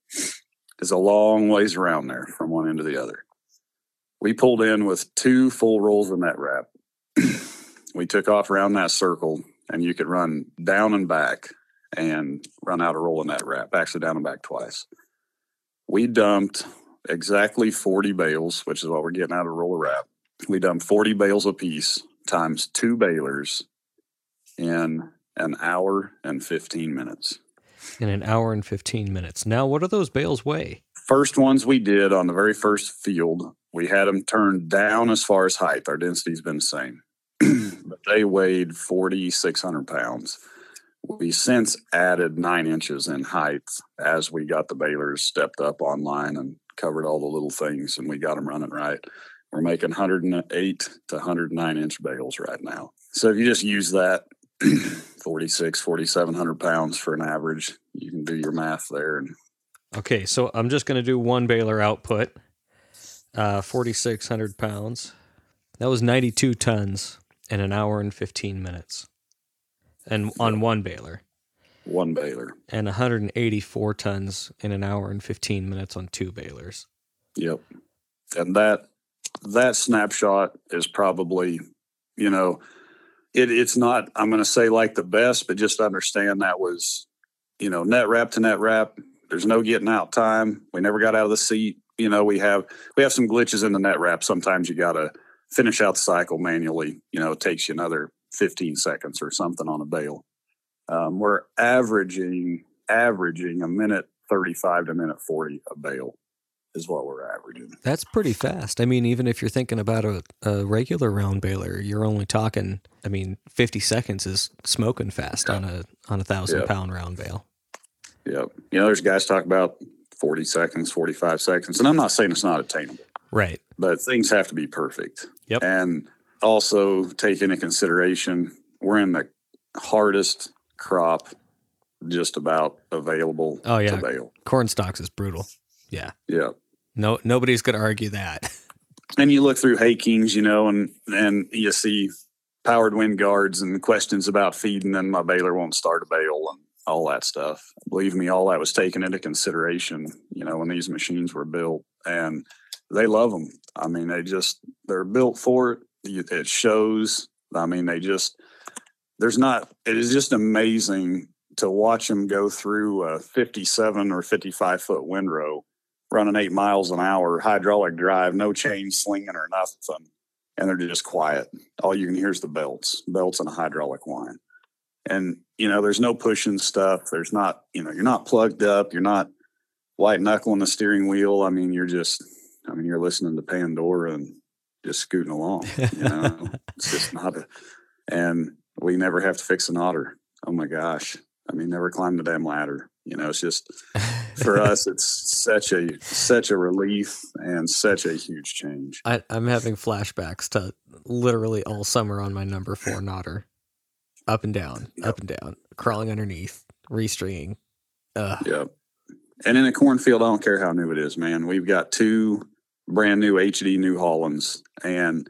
It's 0.79 0.91
a 0.91 0.97
long 0.97 1.49
ways 1.49 1.75
around 1.75 2.07
there 2.07 2.27
from 2.37 2.51
one 2.51 2.69
end 2.69 2.77
to 2.77 2.83
the 2.83 3.01
other. 3.01 3.25
We 4.21 4.33
pulled 4.33 4.61
in 4.61 4.85
with 4.85 5.13
two 5.15 5.49
full 5.49 5.81
rolls 5.81 6.11
of 6.11 6.19
net 6.19 6.37
wrap. 6.37 6.65
we 7.95 8.05
took 8.05 8.27
off 8.27 8.51
around 8.51 8.73
that 8.73 8.91
circle, 8.91 9.41
and 9.69 9.83
you 9.83 9.95
could 9.95 10.07
run 10.07 10.45
down 10.63 10.93
and 10.93 11.07
back 11.07 11.49
and 11.97 12.45
run 12.63 12.81
out 12.81 12.95
a 12.95 12.99
roll 12.99 13.21
of 13.21 13.27
net 13.27 13.45
wrap, 13.45 13.73
actually 13.73 14.01
down 14.01 14.15
and 14.15 14.23
back 14.23 14.43
twice. 14.43 14.85
We 15.87 16.05
dumped 16.07 16.65
exactly 17.09 17.71
40 17.71 18.13
bales, 18.13 18.61
which 18.61 18.83
is 18.83 18.89
what 18.89 19.01
we're 19.01 19.11
getting 19.11 19.35
out 19.35 19.41
of 19.41 19.47
a 19.47 19.51
roll 19.51 19.73
of 19.73 19.81
wrap. 19.81 20.05
We 20.47 20.59
dumped 20.59 20.85
40 20.85 21.13
bales 21.13 21.45
a 21.45 21.53
piece 21.53 22.01
times 22.27 22.67
two 22.67 22.95
balers 22.95 23.63
in 24.57 25.09
an 25.35 25.55
hour 25.61 26.11
and 26.23 26.43
15 26.43 26.93
minutes. 26.93 27.39
In 27.99 28.09
an 28.09 28.21
hour 28.21 28.53
and 28.53 28.63
15 28.63 29.11
minutes. 29.11 29.45
Now, 29.45 29.65
what 29.65 29.81
do 29.81 29.87
those 29.87 30.11
bales 30.11 30.45
weigh? 30.45 30.83
First 30.93 31.37
ones 31.37 31.65
we 31.65 31.79
did 31.79 32.13
on 32.13 32.27
the 32.27 32.33
very 32.33 32.53
first 32.53 32.91
field, 33.03 33.55
we 33.73 33.87
had 33.87 34.05
them 34.05 34.23
turned 34.23 34.69
down 34.69 35.09
as 35.09 35.23
far 35.23 35.45
as 35.45 35.55
height. 35.55 35.87
Our 35.87 35.97
density's 35.97 36.41
been 36.41 36.57
the 36.57 36.61
same, 36.61 37.01
but 37.39 37.99
they 38.07 38.23
weighed 38.23 38.75
4,600 38.75 39.87
pounds. 39.87 40.39
We 41.03 41.31
since 41.31 41.77
added 41.93 42.37
nine 42.37 42.67
inches 42.67 43.07
in 43.07 43.23
height 43.23 43.63
as 43.99 44.31
we 44.31 44.45
got 44.45 44.67
the 44.67 44.75
balers 44.75 45.23
stepped 45.23 45.59
up 45.59 45.81
online 45.81 46.37
and 46.37 46.57
covered 46.77 47.05
all 47.05 47.19
the 47.19 47.25
little 47.25 47.49
things 47.49 47.97
and 47.97 48.07
we 48.07 48.17
got 48.17 48.35
them 48.35 48.47
running 48.47 48.69
right. 48.69 48.99
We're 49.51 49.61
making 49.61 49.89
108 49.89 50.89
to 51.07 51.15
109 51.15 51.77
inch 51.77 52.01
bales 52.01 52.39
right 52.39 52.61
now. 52.61 52.91
So 53.11 53.29
if 53.29 53.37
you 53.37 53.45
just 53.45 53.63
use 53.63 53.91
that 53.91 54.23
46, 55.23 55.81
4,700 55.81 56.59
pounds 56.59 56.97
for 56.97 57.13
an 57.13 57.21
average, 57.21 57.73
you 57.93 58.11
can 58.11 58.23
do 58.23 58.35
your 58.35 58.51
math 58.51 58.85
there. 58.89 59.17
And 59.17 59.35
Okay, 59.97 60.25
so 60.25 60.49
I'm 60.53 60.69
just 60.69 60.85
going 60.85 60.95
to 60.95 61.01
do 61.01 61.19
one 61.19 61.47
baler 61.47 61.81
output, 61.81 62.31
uh, 63.35 63.61
4,600 63.61 64.57
pounds. 64.57 65.13
That 65.79 65.89
was 65.89 66.01
92 66.01 66.53
tons 66.55 67.19
in 67.49 67.59
an 67.59 67.73
hour 67.73 67.99
and 67.99 68.13
15 68.13 68.61
minutes, 68.61 69.07
and 70.07 70.31
on 70.39 70.61
one 70.61 70.81
baler, 70.81 71.23
one 71.85 72.13
baler. 72.13 72.53
and 72.69 72.85
184 72.85 73.93
tons 73.95 74.51
in 74.59 74.71
an 74.71 74.83
hour 74.83 75.09
and 75.09 75.23
15 75.23 75.69
minutes 75.69 75.97
on 75.97 76.07
two 76.07 76.31
balers. 76.31 76.87
Yep. 77.35 77.61
And 78.37 78.55
that 78.55 78.87
that 79.43 79.75
snapshot 79.75 80.57
is 80.69 80.87
probably, 80.87 81.59
you 82.15 82.29
know, 82.29 82.59
it, 83.33 83.51
it's 83.51 83.75
not 83.75 84.09
I'm 84.15 84.29
gonna 84.29 84.45
say 84.45 84.69
like 84.69 84.95
the 84.95 85.03
best, 85.03 85.47
but 85.47 85.57
just 85.57 85.79
understand 85.79 86.41
that 86.41 86.59
was, 86.59 87.07
you 87.59 87.69
know, 87.69 87.83
net 87.83 88.07
wrap 88.07 88.31
to 88.31 88.39
net 88.39 88.59
wrap. 88.59 88.97
There's 89.29 89.45
no 89.45 89.61
getting 89.61 89.89
out 89.89 90.11
time. 90.11 90.63
We 90.73 90.81
never 90.81 90.99
got 90.99 91.15
out 91.15 91.25
of 91.25 91.29
the 91.29 91.37
seat. 91.37 91.77
You 92.01 92.09
know, 92.09 92.23
we 92.23 92.39
have 92.39 92.65
we 92.97 93.03
have 93.03 93.13
some 93.13 93.27
glitches 93.27 93.63
in 93.63 93.73
the 93.73 93.79
net 93.79 93.99
wrap. 93.99 94.23
Sometimes 94.23 94.67
you 94.67 94.75
gotta 94.75 95.11
finish 95.51 95.81
out 95.81 95.93
the 95.95 95.99
cycle 96.01 96.39
manually. 96.39 96.99
You 97.11 97.19
know, 97.19 97.31
it 97.33 97.39
takes 97.39 97.67
you 97.69 97.73
another 97.73 98.09
15 98.33 98.75
seconds 98.75 99.21
or 99.21 99.29
something 99.29 99.67
on 99.67 99.81
a 99.81 99.85
bale. 99.85 100.25
Um, 100.89 101.19
we're 101.19 101.41
averaging 101.59 102.63
averaging 102.89 103.61
a 103.61 103.67
minute 103.67 104.05
35 104.29 104.85
to 104.85 104.91
a 104.91 104.95
minute 104.95 105.21
40 105.21 105.61
a 105.71 105.77
bale 105.77 106.15
is 106.73 106.87
what 106.87 107.05
we're 107.05 107.29
averaging. 107.29 107.71
That's 107.83 108.03
pretty 108.05 108.33
fast. 108.33 108.81
I 108.81 108.85
mean, 108.85 109.05
even 109.05 109.27
if 109.27 109.41
you're 109.41 109.49
thinking 109.49 109.77
about 109.79 110.05
a, 110.05 110.21
a 110.41 110.65
regular 110.65 111.11
round 111.11 111.41
baler, 111.41 111.79
you're 111.79 112.05
only 112.05 112.25
talking. 112.25 112.79
I 113.05 113.09
mean, 113.09 113.37
50 113.49 113.79
seconds 113.79 114.25
is 114.25 114.49
smoking 114.63 115.11
fast 115.11 115.49
on 115.49 115.63
a 115.65 115.83
on 116.09 116.19
a 116.19 116.23
thousand 116.23 116.61
Yeah. 116.61 116.65
pound 116.65 116.91
round 116.93 117.17
bale. 117.17 117.45
Yep. 118.25 118.47
You 118.71 118.79
know, 118.79 118.85
there's 118.85 119.01
guys 119.01 119.25
talk 119.25 119.45
about 119.45 119.75
40 120.21 120.43
seconds, 120.45 120.91
45 120.91 121.41
seconds, 121.41 121.79
and 121.79 121.87
I'm 121.87 121.95
not 121.95 122.11
saying 122.11 122.29
it's 122.31 122.43
not 122.43 122.59
attainable, 122.59 123.03
Right. 123.31 123.59
but 123.79 123.99
things 123.99 124.29
have 124.29 124.47
to 124.49 124.55
be 124.55 124.67
perfect. 124.67 125.25
Yep. 125.47 125.63
And 125.63 126.07
also 126.43 127.05
take 127.05 127.41
into 127.41 127.57
consideration 127.57 128.55
we're 128.81 128.99
in 128.99 129.11
the 129.11 129.27
hardest 129.77 130.51
crop 130.77 131.29
just 132.07 132.37
about 132.37 132.77
available 132.91 133.59
Oh, 133.65 133.77
yeah. 133.79 133.95
to 133.95 133.97
bale. 134.01 134.31
Corn 134.45 134.67
stalks 134.67 134.99
is 134.99 135.09
brutal. 135.09 135.47
Yeah. 135.89 136.11
Yeah. 136.27 136.49
No, 136.95 137.19
nobody's 137.23 137.61
going 137.61 137.75
to 137.75 137.81
argue 137.81 138.09
that. 138.09 138.51
and 139.17 139.31
you 139.31 139.41
look 139.41 139.57
through 139.57 139.77
Hay 139.77 139.95
Kings, 139.95 140.35
you 140.35 140.41
know, 140.41 140.67
and 140.67 140.89
and 141.07 141.47
you 141.51 141.71
see 141.71 142.09
powered 142.63 142.93
wind 142.95 143.17
guards 143.19 143.61
and 143.61 143.81
questions 143.81 144.27
about 144.27 144.55
feeding, 144.55 144.95
and 144.95 145.11
my 145.11 145.21
baler 145.23 145.53
won't 145.53 145.75
start 145.75 146.03
a 146.03 146.05
bale 146.09 146.47
and 146.51 146.59
all 146.87 147.07
that 147.09 147.23
stuff. 147.23 147.61
Believe 147.89 148.15
me, 148.15 148.29
all 148.29 148.49
that 148.49 148.59
was 148.59 148.73
taken 148.73 149.03
into 149.03 149.19
consideration, 149.19 150.07
you 150.31 150.43
know, 150.43 150.57
when 150.57 150.69
these 150.69 150.89
machines 150.89 151.33
were 151.33 151.45
built, 151.45 151.83
and 152.05 152.45
they 152.93 153.07
love 153.07 153.31
them. 153.31 153.49
I 153.75 153.87
mean, 153.87 154.07
they 154.07 154.23
just 154.23 154.59
they're 154.85 155.03
built 155.03 155.37
for 155.37 155.71
it. 155.71 155.79
It 156.03 156.47
shows. 156.47 157.27
I 157.55 157.65
mean, 157.65 157.85
they 157.85 157.99
just 157.99 158.35
there's 159.19 159.37
not. 159.37 159.71
It 159.85 159.97
is 159.97 160.11
just 160.11 160.33
amazing 160.33 161.27
to 161.57 161.69
watch 161.69 162.07
them 162.07 162.27
go 162.27 162.49
through 162.49 163.03
a 163.03 163.19
57 163.19 164.11
or 164.11 164.21
55 164.21 164.81
foot 164.81 165.05
windrow 165.05 165.63
running 166.11 166.35
eight 166.35 166.51
miles 166.51 166.91
an 166.91 166.99
hour, 166.99 167.39
hydraulic 167.39 167.95
drive, 167.95 168.35
no 168.35 168.51
chain 168.53 168.91
slinging 168.91 169.29
or 169.29 169.47
nothing. 169.49 170.07
And 170.57 170.67
they're 170.67 170.75
just 170.75 171.05
quiet. 171.05 171.47
All 171.81 171.95
you 171.95 172.05
can 172.05 172.15
hear 172.15 172.29
is 172.29 172.41
the 172.41 172.47
belts, 172.47 173.01
belts 173.07 173.39
and 173.39 173.47
a 173.47 173.51
hydraulic 173.51 174.05
line. 174.05 174.37
And, 175.09 175.37
you 175.57 175.67
know, 175.67 175.81
there's 175.81 175.99
no 175.99 176.13
pushing 176.13 176.57
stuff. 176.57 177.09
There's 177.11 177.33
not, 177.33 177.61
you 177.73 177.83
know, 177.83 177.91
you're 177.91 178.03
not 178.03 178.25
plugged 178.25 178.63
up. 178.63 178.93
You're 178.93 179.01
not 179.01 179.29
white 179.95 180.21
knuckling 180.21 180.59
the 180.59 180.67
steering 180.67 181.07
wheel. 181.07 181.41
I 181.41 181.49
mean, 181.49 181.73
you're 181.73 181.87
just, 181.87 182.23
I 182.67 182.73
mean, 182.73 182.85
you're 182.85 182.99
listening 182.99 183.35
to 183.35 183.41
Pandora 183.41 184.13
and 184.13 184.35
just 184.85 184.99
scooting 184.99 185.31
along. 185.31 185.65
You 185.77 185.87
know, 186.03 186.49
it's 186.77 186.91
just 186.91 187.13
not 187.13 187.35
a, 187.35 187.47
and 188.11 188.51
we 188.79 188.97
never 188.97 189.21
have 189.21 189.37
to 189.37 189.43
fix 189.43 189.69
a 189.69 189.73
knotter. 189.73 190.17
Oh 190.45 190.51
my 190.51 190.67
gosh. 190.67 191.17
I 191.49 191.53
mean, 191.53 191.69
never 191.69 191.89
climbed 191.89 192.19
the 192.19 192.23
damn 192.23 192.43
ladder. 192.43 192.89
You 193.05 193.17
know, 193.17 193.29
it's 193.29 193.41
just, 193.41 193.67
for 194.35 194.59
us 194.61 194.87
it's 194.87 195.05
such 195.05 195.71
a 195.71 195.89
such 196.01 196.51
a 196.51 196.57
relief 196.57 197.19
and 197.35 197.69
such 197.69 198.05
a 198.05 198.13
huge 198.13 198.53
change 198.53 199.01
I, 199.05 199.21
I'm 199.29 199.47
having 199.47 199.75
flashbacks 199.75 200.49
to 200.49 200.73
literally 201.05 201.63
all 201.63 201.83
summer 201.83 202.21
on 202.21 202.33
my 202.33 202.43
number 202.43 202.75
four 202.75 203.01
knotter, 203.01 203.47
up 204.31 204.43
and 204.43 204.53
down, 204.53 204.91
up 205.03 205.19
and 205.19 205.27
down, 205.27 205.55
crawling 205.75 206.09
underneath, 206.09 206.63
restringing. 206.89 207.57
Ugh. 208.15 208.45
yep 208.45 208.67
and 209.45 209.57
in 209.57 209.65
a 209.65 209.71
cornfield 209.71 210.21
i 210.21 210.25
don't 210.25 210.43
care 210.43 210.59
how 210.59 210.71
new 210.71 210.91
it 210.91 210.97
is 210.97 211.17
man 211.17 211.47
we've 211.47 211.67
got 211.67 211.91
two 211.91 212.41
brand 212.87 213.19
new 213.19 213.35
hd 213.35 213.77
new 213.77 213.97
hollands 213.97 214.63
and 214.83 215.29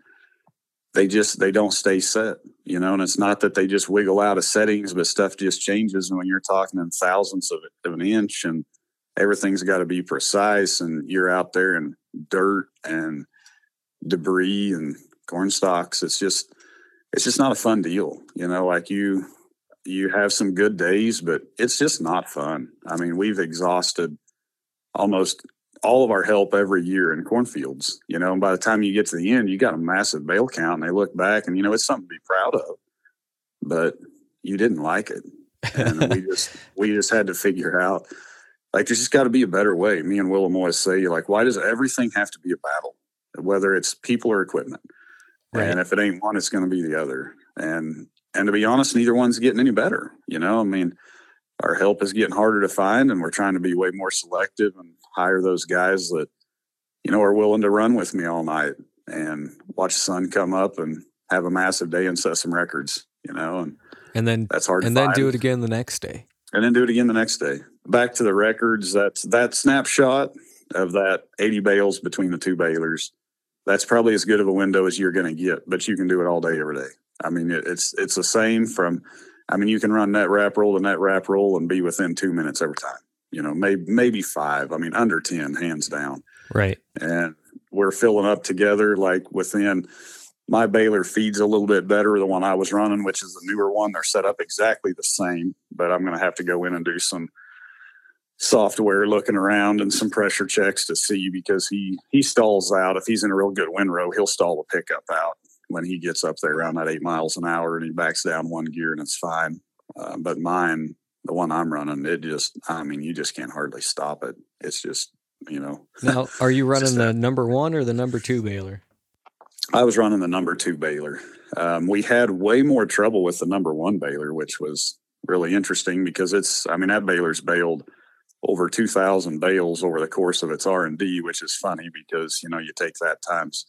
they 0.93 1.07
just 1.07 1.39
they 1.39 1.51
don't 1.51 1.73
stay 1.73 1.99
set 1.99 2.37
you 2.63 2.79
know 2.79 2.93
and 2.93 3.01
it's 3.01 3.17
not 3.17 3.39
that 3.41 3.53
they 3.53 3.67
just 3.67 3.89
wiggle 3.89 4.19
out 4.19 4.37
of 4.37 4.43
settings 4.43 4.93
but 4.93 5.07
stuff 5.07 5.37
just 5.37 5.61
changes 5.61 6.09
and 6.09 6.17
when 6.17 6.27
you're 6.27 6.39
talking 6.41 6.79
in 6.79 6.89
thousandths 6.89 7.51
of, 7.51 7.59
of 7.85 7.93
an 7.93 8.01
inch 8.01 8.43
and 8.43 8.65
everything's 9.17 9.63
got 9.63 9.79
to 9.79 9.85
be 9.85 10.01
precise 10.01 10.81
and 10.81 11.09
you're 11.09 11.29
out 11.29 11.53
there 11.53 11.75
in 11.75 11.95
dirt 12.29 12.67
and 12.83 13.25
debris 14.07 14.73
and 14.73 14.95
corn 15.27 15.51
stalks 15.51 16.03
it's 16.03 16.19
just 16.19 16.53
it's 17.13 17.23
just 17.23 17.39
not 17.39 17.51
a 17.51 17.55
fun 17.55 17.81
deal 17.81 18.21
you 18.35 18.47
know 18.47 18.65
like 18.65 18.89
you 18.89 19.25
you 19.85 20.09
have 20.09 20.31
some 20.31 20.53
good 20.53 20.77
days 20.77 21.21
but 21.21 21.41
it's 21.57 21.77
just 21.77 22.01
not 22.01 22.29
fun 22.29 22.69
i 22.87 22.95
mean 22.95 23.17
we've 23.17 23.39
exhausted 23.39 24.17
almost 24.93 25.45
all 25.83 26.03
of 26.03 26.11
our 26.11 26.23
help 26.23 26.53
every 26.53 26.83
year 26.83 27.11
in 27.11 27.23
cornfields 27.23 27.99
you 28.07 28.19
know 28.19 28.31
and 28.31 28.41
by 28.41 28.51
the 28.51 28.57
time 28.57 28.83
you 28.83 28.93
get 28.93 29.07
to 29.07 29.17
the 29.17 29.31
end 29.31 29.49
you 29.49 29.57
got 29.57 29.73
a 29.73 29.77
massive 29.77 30.25
bale 30.25 30.47
count 30.47 30.81
and 30.81 30.83
they 30.83 30.93
look 30.93 31.15
back 31.15 31.47
and 31.47 31.57
you 31.57 31.63
know 31.63 31.73
it's 31.73 31.85
something 31.85 32.07
to 32.07 32.13
be 32.13 32.19
proud 32.25 32.55
of 32.55 32.75
but 33.61 33.95
you 34.43 34.57
didn't 34.57 34.81
like 34.81 35.09
it 35.09 35.23
and 35.75 36.13
we 36.13 36.21
just 36.29 36.55
we 36.77 36.93
just 36.93 37.11
had 37.11 37.27
to 37.27 37.33
figure 37.33 37.79
out 37.79 38.05
like 38.73 38.85
there's 38.85 38.99
just 38.99 39.11
got 39.11 39.23
to 39.23 39.29
be 39.29 39.41
a 39.41 39.47
better 39.47 39.75
way. 39.75 40.01
Me 40.01 40.19
and 40.19 40.29
Willem 40.29 40.55
always 40.55 40.79
say, 40.79 40.99
you're 40.99 41.11
like, 41.11 41.27
why 41.27 41.43
does 41.43 41.57
everything 41.57 42.11
have 42.15 42.31
to 42.31 42.39
be 42.39 42.51
a 42.51 42.57
battle, 42.57 42.95
whether 43.37 43.75
it's 43.75 43.93
people 43.93 44.31
or 44.31 44.41
equipment? 44.41 44.81
Right. 45.53 45.67
And 45.69 45.79
if 45.79 45.91
it 45.91 45.99
ain't 45.99 46.23
one, 46.23 46.37
it's 46.37 46.49
going 46.49 46.63
to 46.63 46.69
be 46.69 46.81
the 46.81 46.99
other. 47.01 47.33
And 47.57 48.07
and 48.33 48.45
to 48.45 48.51
be 48.51 48.63
honest, 48.65 48.95
neither 48.95 49.13
one's 49.13 49.39
getting 49.39 49.59
any 49.59 49.71
better. 49.71 50.13
You 50.27 50.39
know, 50.39 50.61
I 50.61 50.63
mean, 50.63 50.95
our 51.61 51.75
help 51.75 52.01
is 52.01 52.13
getting 52.13 52.35
harder 52.35 52.61
to 52.61 52.69
find, 52.69 53.11
and 53.11 53.21
we're 53.21 53.29
trying 53.31 53.55
to 53.55 53.59
be 53.59 53.73
way 53.73 53.89
more 53.93 54.11
selective 54.11 54.73
and 54.77 54.93
hire 55.15 55.41
those 55.41 55.65
guys 55.65 56.07
that 56.09 56.29
you 57.03 57.11
know 57.11 57.21
are 57.21 57.33
willing 57.33 57.61
to 57.61 57.69
run 57.69 57.95
with 57.95 58.13
me 58.13 58.25
all 58.25 58.43
night 58.43 58.73
and 59.07 59.49
watch 59.75 59.93
the 59.93 59.99
sun 59.99 60.29
come 60.31 60.53
up 60.53 60.79
and 60.79 61.03
have 61.29 61.43
a 61.45 61.51
massive 61.51 61.89
day 61.89 62.05
and 62.07 62.17
set 62.17 62.37
some 62.37 62.53
records. 62.53 63.05
You 63.27 63.33
know, 63.33 63.59
and 63.59 63.77
And 64.15 64.25
then 64.27 64.47
that's 64.49 64.67
hard. 64.67 64.85
and 64.85 64.95
then 64.95 65.07
find 65.07 65.15
do 65.15 65.27
it 65.27 65.35
again 65.35 65.59
the 65.59 65.67
next 65.67 66.01
day. 66.01 66.27
and 66.53 66.63
then 66.63 66.71
do 66.73 66.83
it 66.83 66.89
again 66.89 67.07
the 67.07 67.13
next 67.13 67.37
day. 67.37 67.59
Back 67.87 68.13
to 68.15 68.23
the 68.23 68.33
records. 68.33 68.93
That's 68.93 69.23
that 69.23 69.53
snapshot 69.53 70.31
of 70.73 70.93
that 70.93 71.25
80 71.39 71.59
bales 71.59 71.99
between 71.99 72.31
the 72.31 72.37
two 72.37 72.55
balers. 72.55 73.11
That's 73.65 73.85
probably 73.85 74.13
as 74.13 74.25
good 74.25 74.39
of 74.39 74.47
a 74.47 74.53
window 74.53 74.85
as 74.85 74.97
you're 74.97 75.11
going 75.11 75.35
to 75.35 75.41
get, 75.41 75.69
but 75.69 75.87
you 75.87 75.95
can 75.95 76.07
do 76.07 76.21
it 76.21 76.27
all 76.27 76.41
day, 76.41 76.59
every 76.59 76.75
day. 76.75 76.89
I 77.23 77.29
mean, 77.29 77.51
it, 77.51 77.65
it's 77.67 77.93
it's 77.97 78.15
the 78.15 78.23
same 78.23 78.65
from. 78.65 79.03
I 79.49 79.57
mean, 79.57 79.67
you 79.67 79.79
can 79.79 79.91
run 79.91 80.11
net 80.11 80.29
wrap 80.29 80.57
roll 80.57 80.77
to 80.77 80.81
net 80.81 80.99
wrap 80.99 81.27
roll 81.29 81.57
and 81.57 81.67
be 81.67 81.81
within 81.81 82.15
two 82.15 82.33
minutes 82.33 82.61
every 82.61 82.75
time. 82.75 82.99
You 83.31 83.41
know, 83.41 83.53
maybe 83.53 83.83
maybe 83.87 84.21
five. 84.21 84.71
I 84.71 84.77
mean, 84.77 84.93
under 84.93 85.19
ten, 85.19 85.55
hands 85.55 85.87
down. 85.87 86.23
Right. 86.53 86.79
And 86.99 87.35
we're 87.71 87.91
filling 87.91 88.25
up 88.25 88.43
together 88.43 88.97
like 88.97 89.31
within. 89.31 89.87
My 90.47 90.65
baler 90.65 91.05
feeds 91.05 91.39
a 91.39 91.45
little 91.45 91.67
bit 91.67 91.87
better. 91.87 92.13
Than 92.13 92.21
the 92.21 92.25
one 92.25 92.43
I 92.43 92.55
was 92.55 92.73
running, 92.73 93.05
which 93.05 93.23
is 93.23 93.33
the 93.33 93.41
newer 93.43 93.71
one, 93.71 93.93
they're 93.93 94.03
set 94.03 94.25
up 94.25 94.41
exactly 94.41 94.91
the 94.91 95.03
same, 95.03 95.55
but 95.71 95.91
I'm 95.91 96.01
going 96.01 96.17
to 96.17 96.23
have 96.23 96.35
to 96.35 96.43
go 96.43 96.65
in 96.65 96.73
and 96.73 96.83
do 96.83 96.99
some 96.99 97.29
software 98.41 99.05
looking 99.05 99.35
around 99.35 99.81
and 99.81 99.93
some 99.93 100.09
pressure 100.09 100.47
checks 100.47 100.87
to 100.87 100.95
see 100.95 101.29
because 101.29 101.67
he 101.67 101.97
he 102.09 102.23
stalls 102.23 102.71
out 102.71 102.97
if 102.97 103.03
he's 103.05 103.23
in 103.23 103.29
a 103.29 103.35
real 103.35 103.51
good 103.51 103.69
windrow 103.69 104.09
he'll 104.09 104.25
stall 104.25 104.55
the 104.55 104.75
pickup 104.75 105.03
out 105.13 105.37
when 105.67 105.85
he 105.85 105.99
gets 105.99 106.23
up 106.23 106.35
there 106.41 106.53
around 106.53 106.73
that 106.73 106.87
eight 106.87 107.03
miles 107.03 107.37
an 107.37 107.45
hour 107.45 107.77
and 107.77 107.85
he 107.85 107.91
backs 107.91 108.23
down 108.23 108.49
one 108.49 108.65
gear 108.65 108.93
and 108.93 108.99
it's 108.99 109.15
fine 109.15 109.61
uh, 109.99 110.17
but 110.17 110.39
mine 110.39 110.95
the 111.25 111.33
one 111.33 111.51
i'm 111.51 111.71
running 111.71 112.03
it 112.03 112.21
just 112.21 112.57
i 112.67 112.81
mean 112.81 113.03
you 113.03 113.13
just 113.13 113.35
can't 113.35 113.51
hardly 113.51 113.79
stop 113.79 114.23
it 114.23 114.35
it's 114.59 114.81
just 114.81 115.11
you 115.47 115.59
know 115.59 115.85
Now, 116.03 116.27
are 116.39 116.49
you 116.49 116.65
running 116.65 116.95
the 116.95 117.13
number 117.13 117.47
one 117.47 117.75
or 117.75 117.83
the 117.83 117.93
number 117.93 118.19
two 118.19 118.41
baler? 118.41 118.81
I 119.71 119.83
was 119.83 119.97
running 119.97 120.19
the 120.19 120.27
number 120.27 120.55
two 120.55 120.77
baler. 120.77 121.19
Um, 121.55 121.87
we 121.87 122.01
had 122.01 122.31
way 122.31 122.63
more 122.63 122.85
trouble 122.87 123.23
with 123.23 123.37
the 123.37 123.45
number 123.45 123.73
one 123.73 123.99
baler, 123.99 124.33
which 124.33 124.59
was 124.59 124.97
really 125.27 125.53
interesting 125.53 126.03
because 126.03 126.33
it's, 126.33 126.67
I 126.67 126.77
mean, 126.77 126.89
that 126.89 127.05
baler's 127.05 127.39
baled 127.39 127.83
over 128.43 128.69
2000 128.69 129.39
bales 129.39 129.83
over 129.83 129.99
the 129.99 130.07
course 130.07 130.43
of 130.43 130.51
its 130.51 130.65
R&D, 130.65 131.21
which 131.21 131.41
is 131.41 131.55
funny 131.55 131.89
because, 131.93 132.41
you 132.41 132.49
know, 132.49 132.57
you 132.57 132.71
take 132.75 132.95
that 132.95 133.21
times 133.21 133.67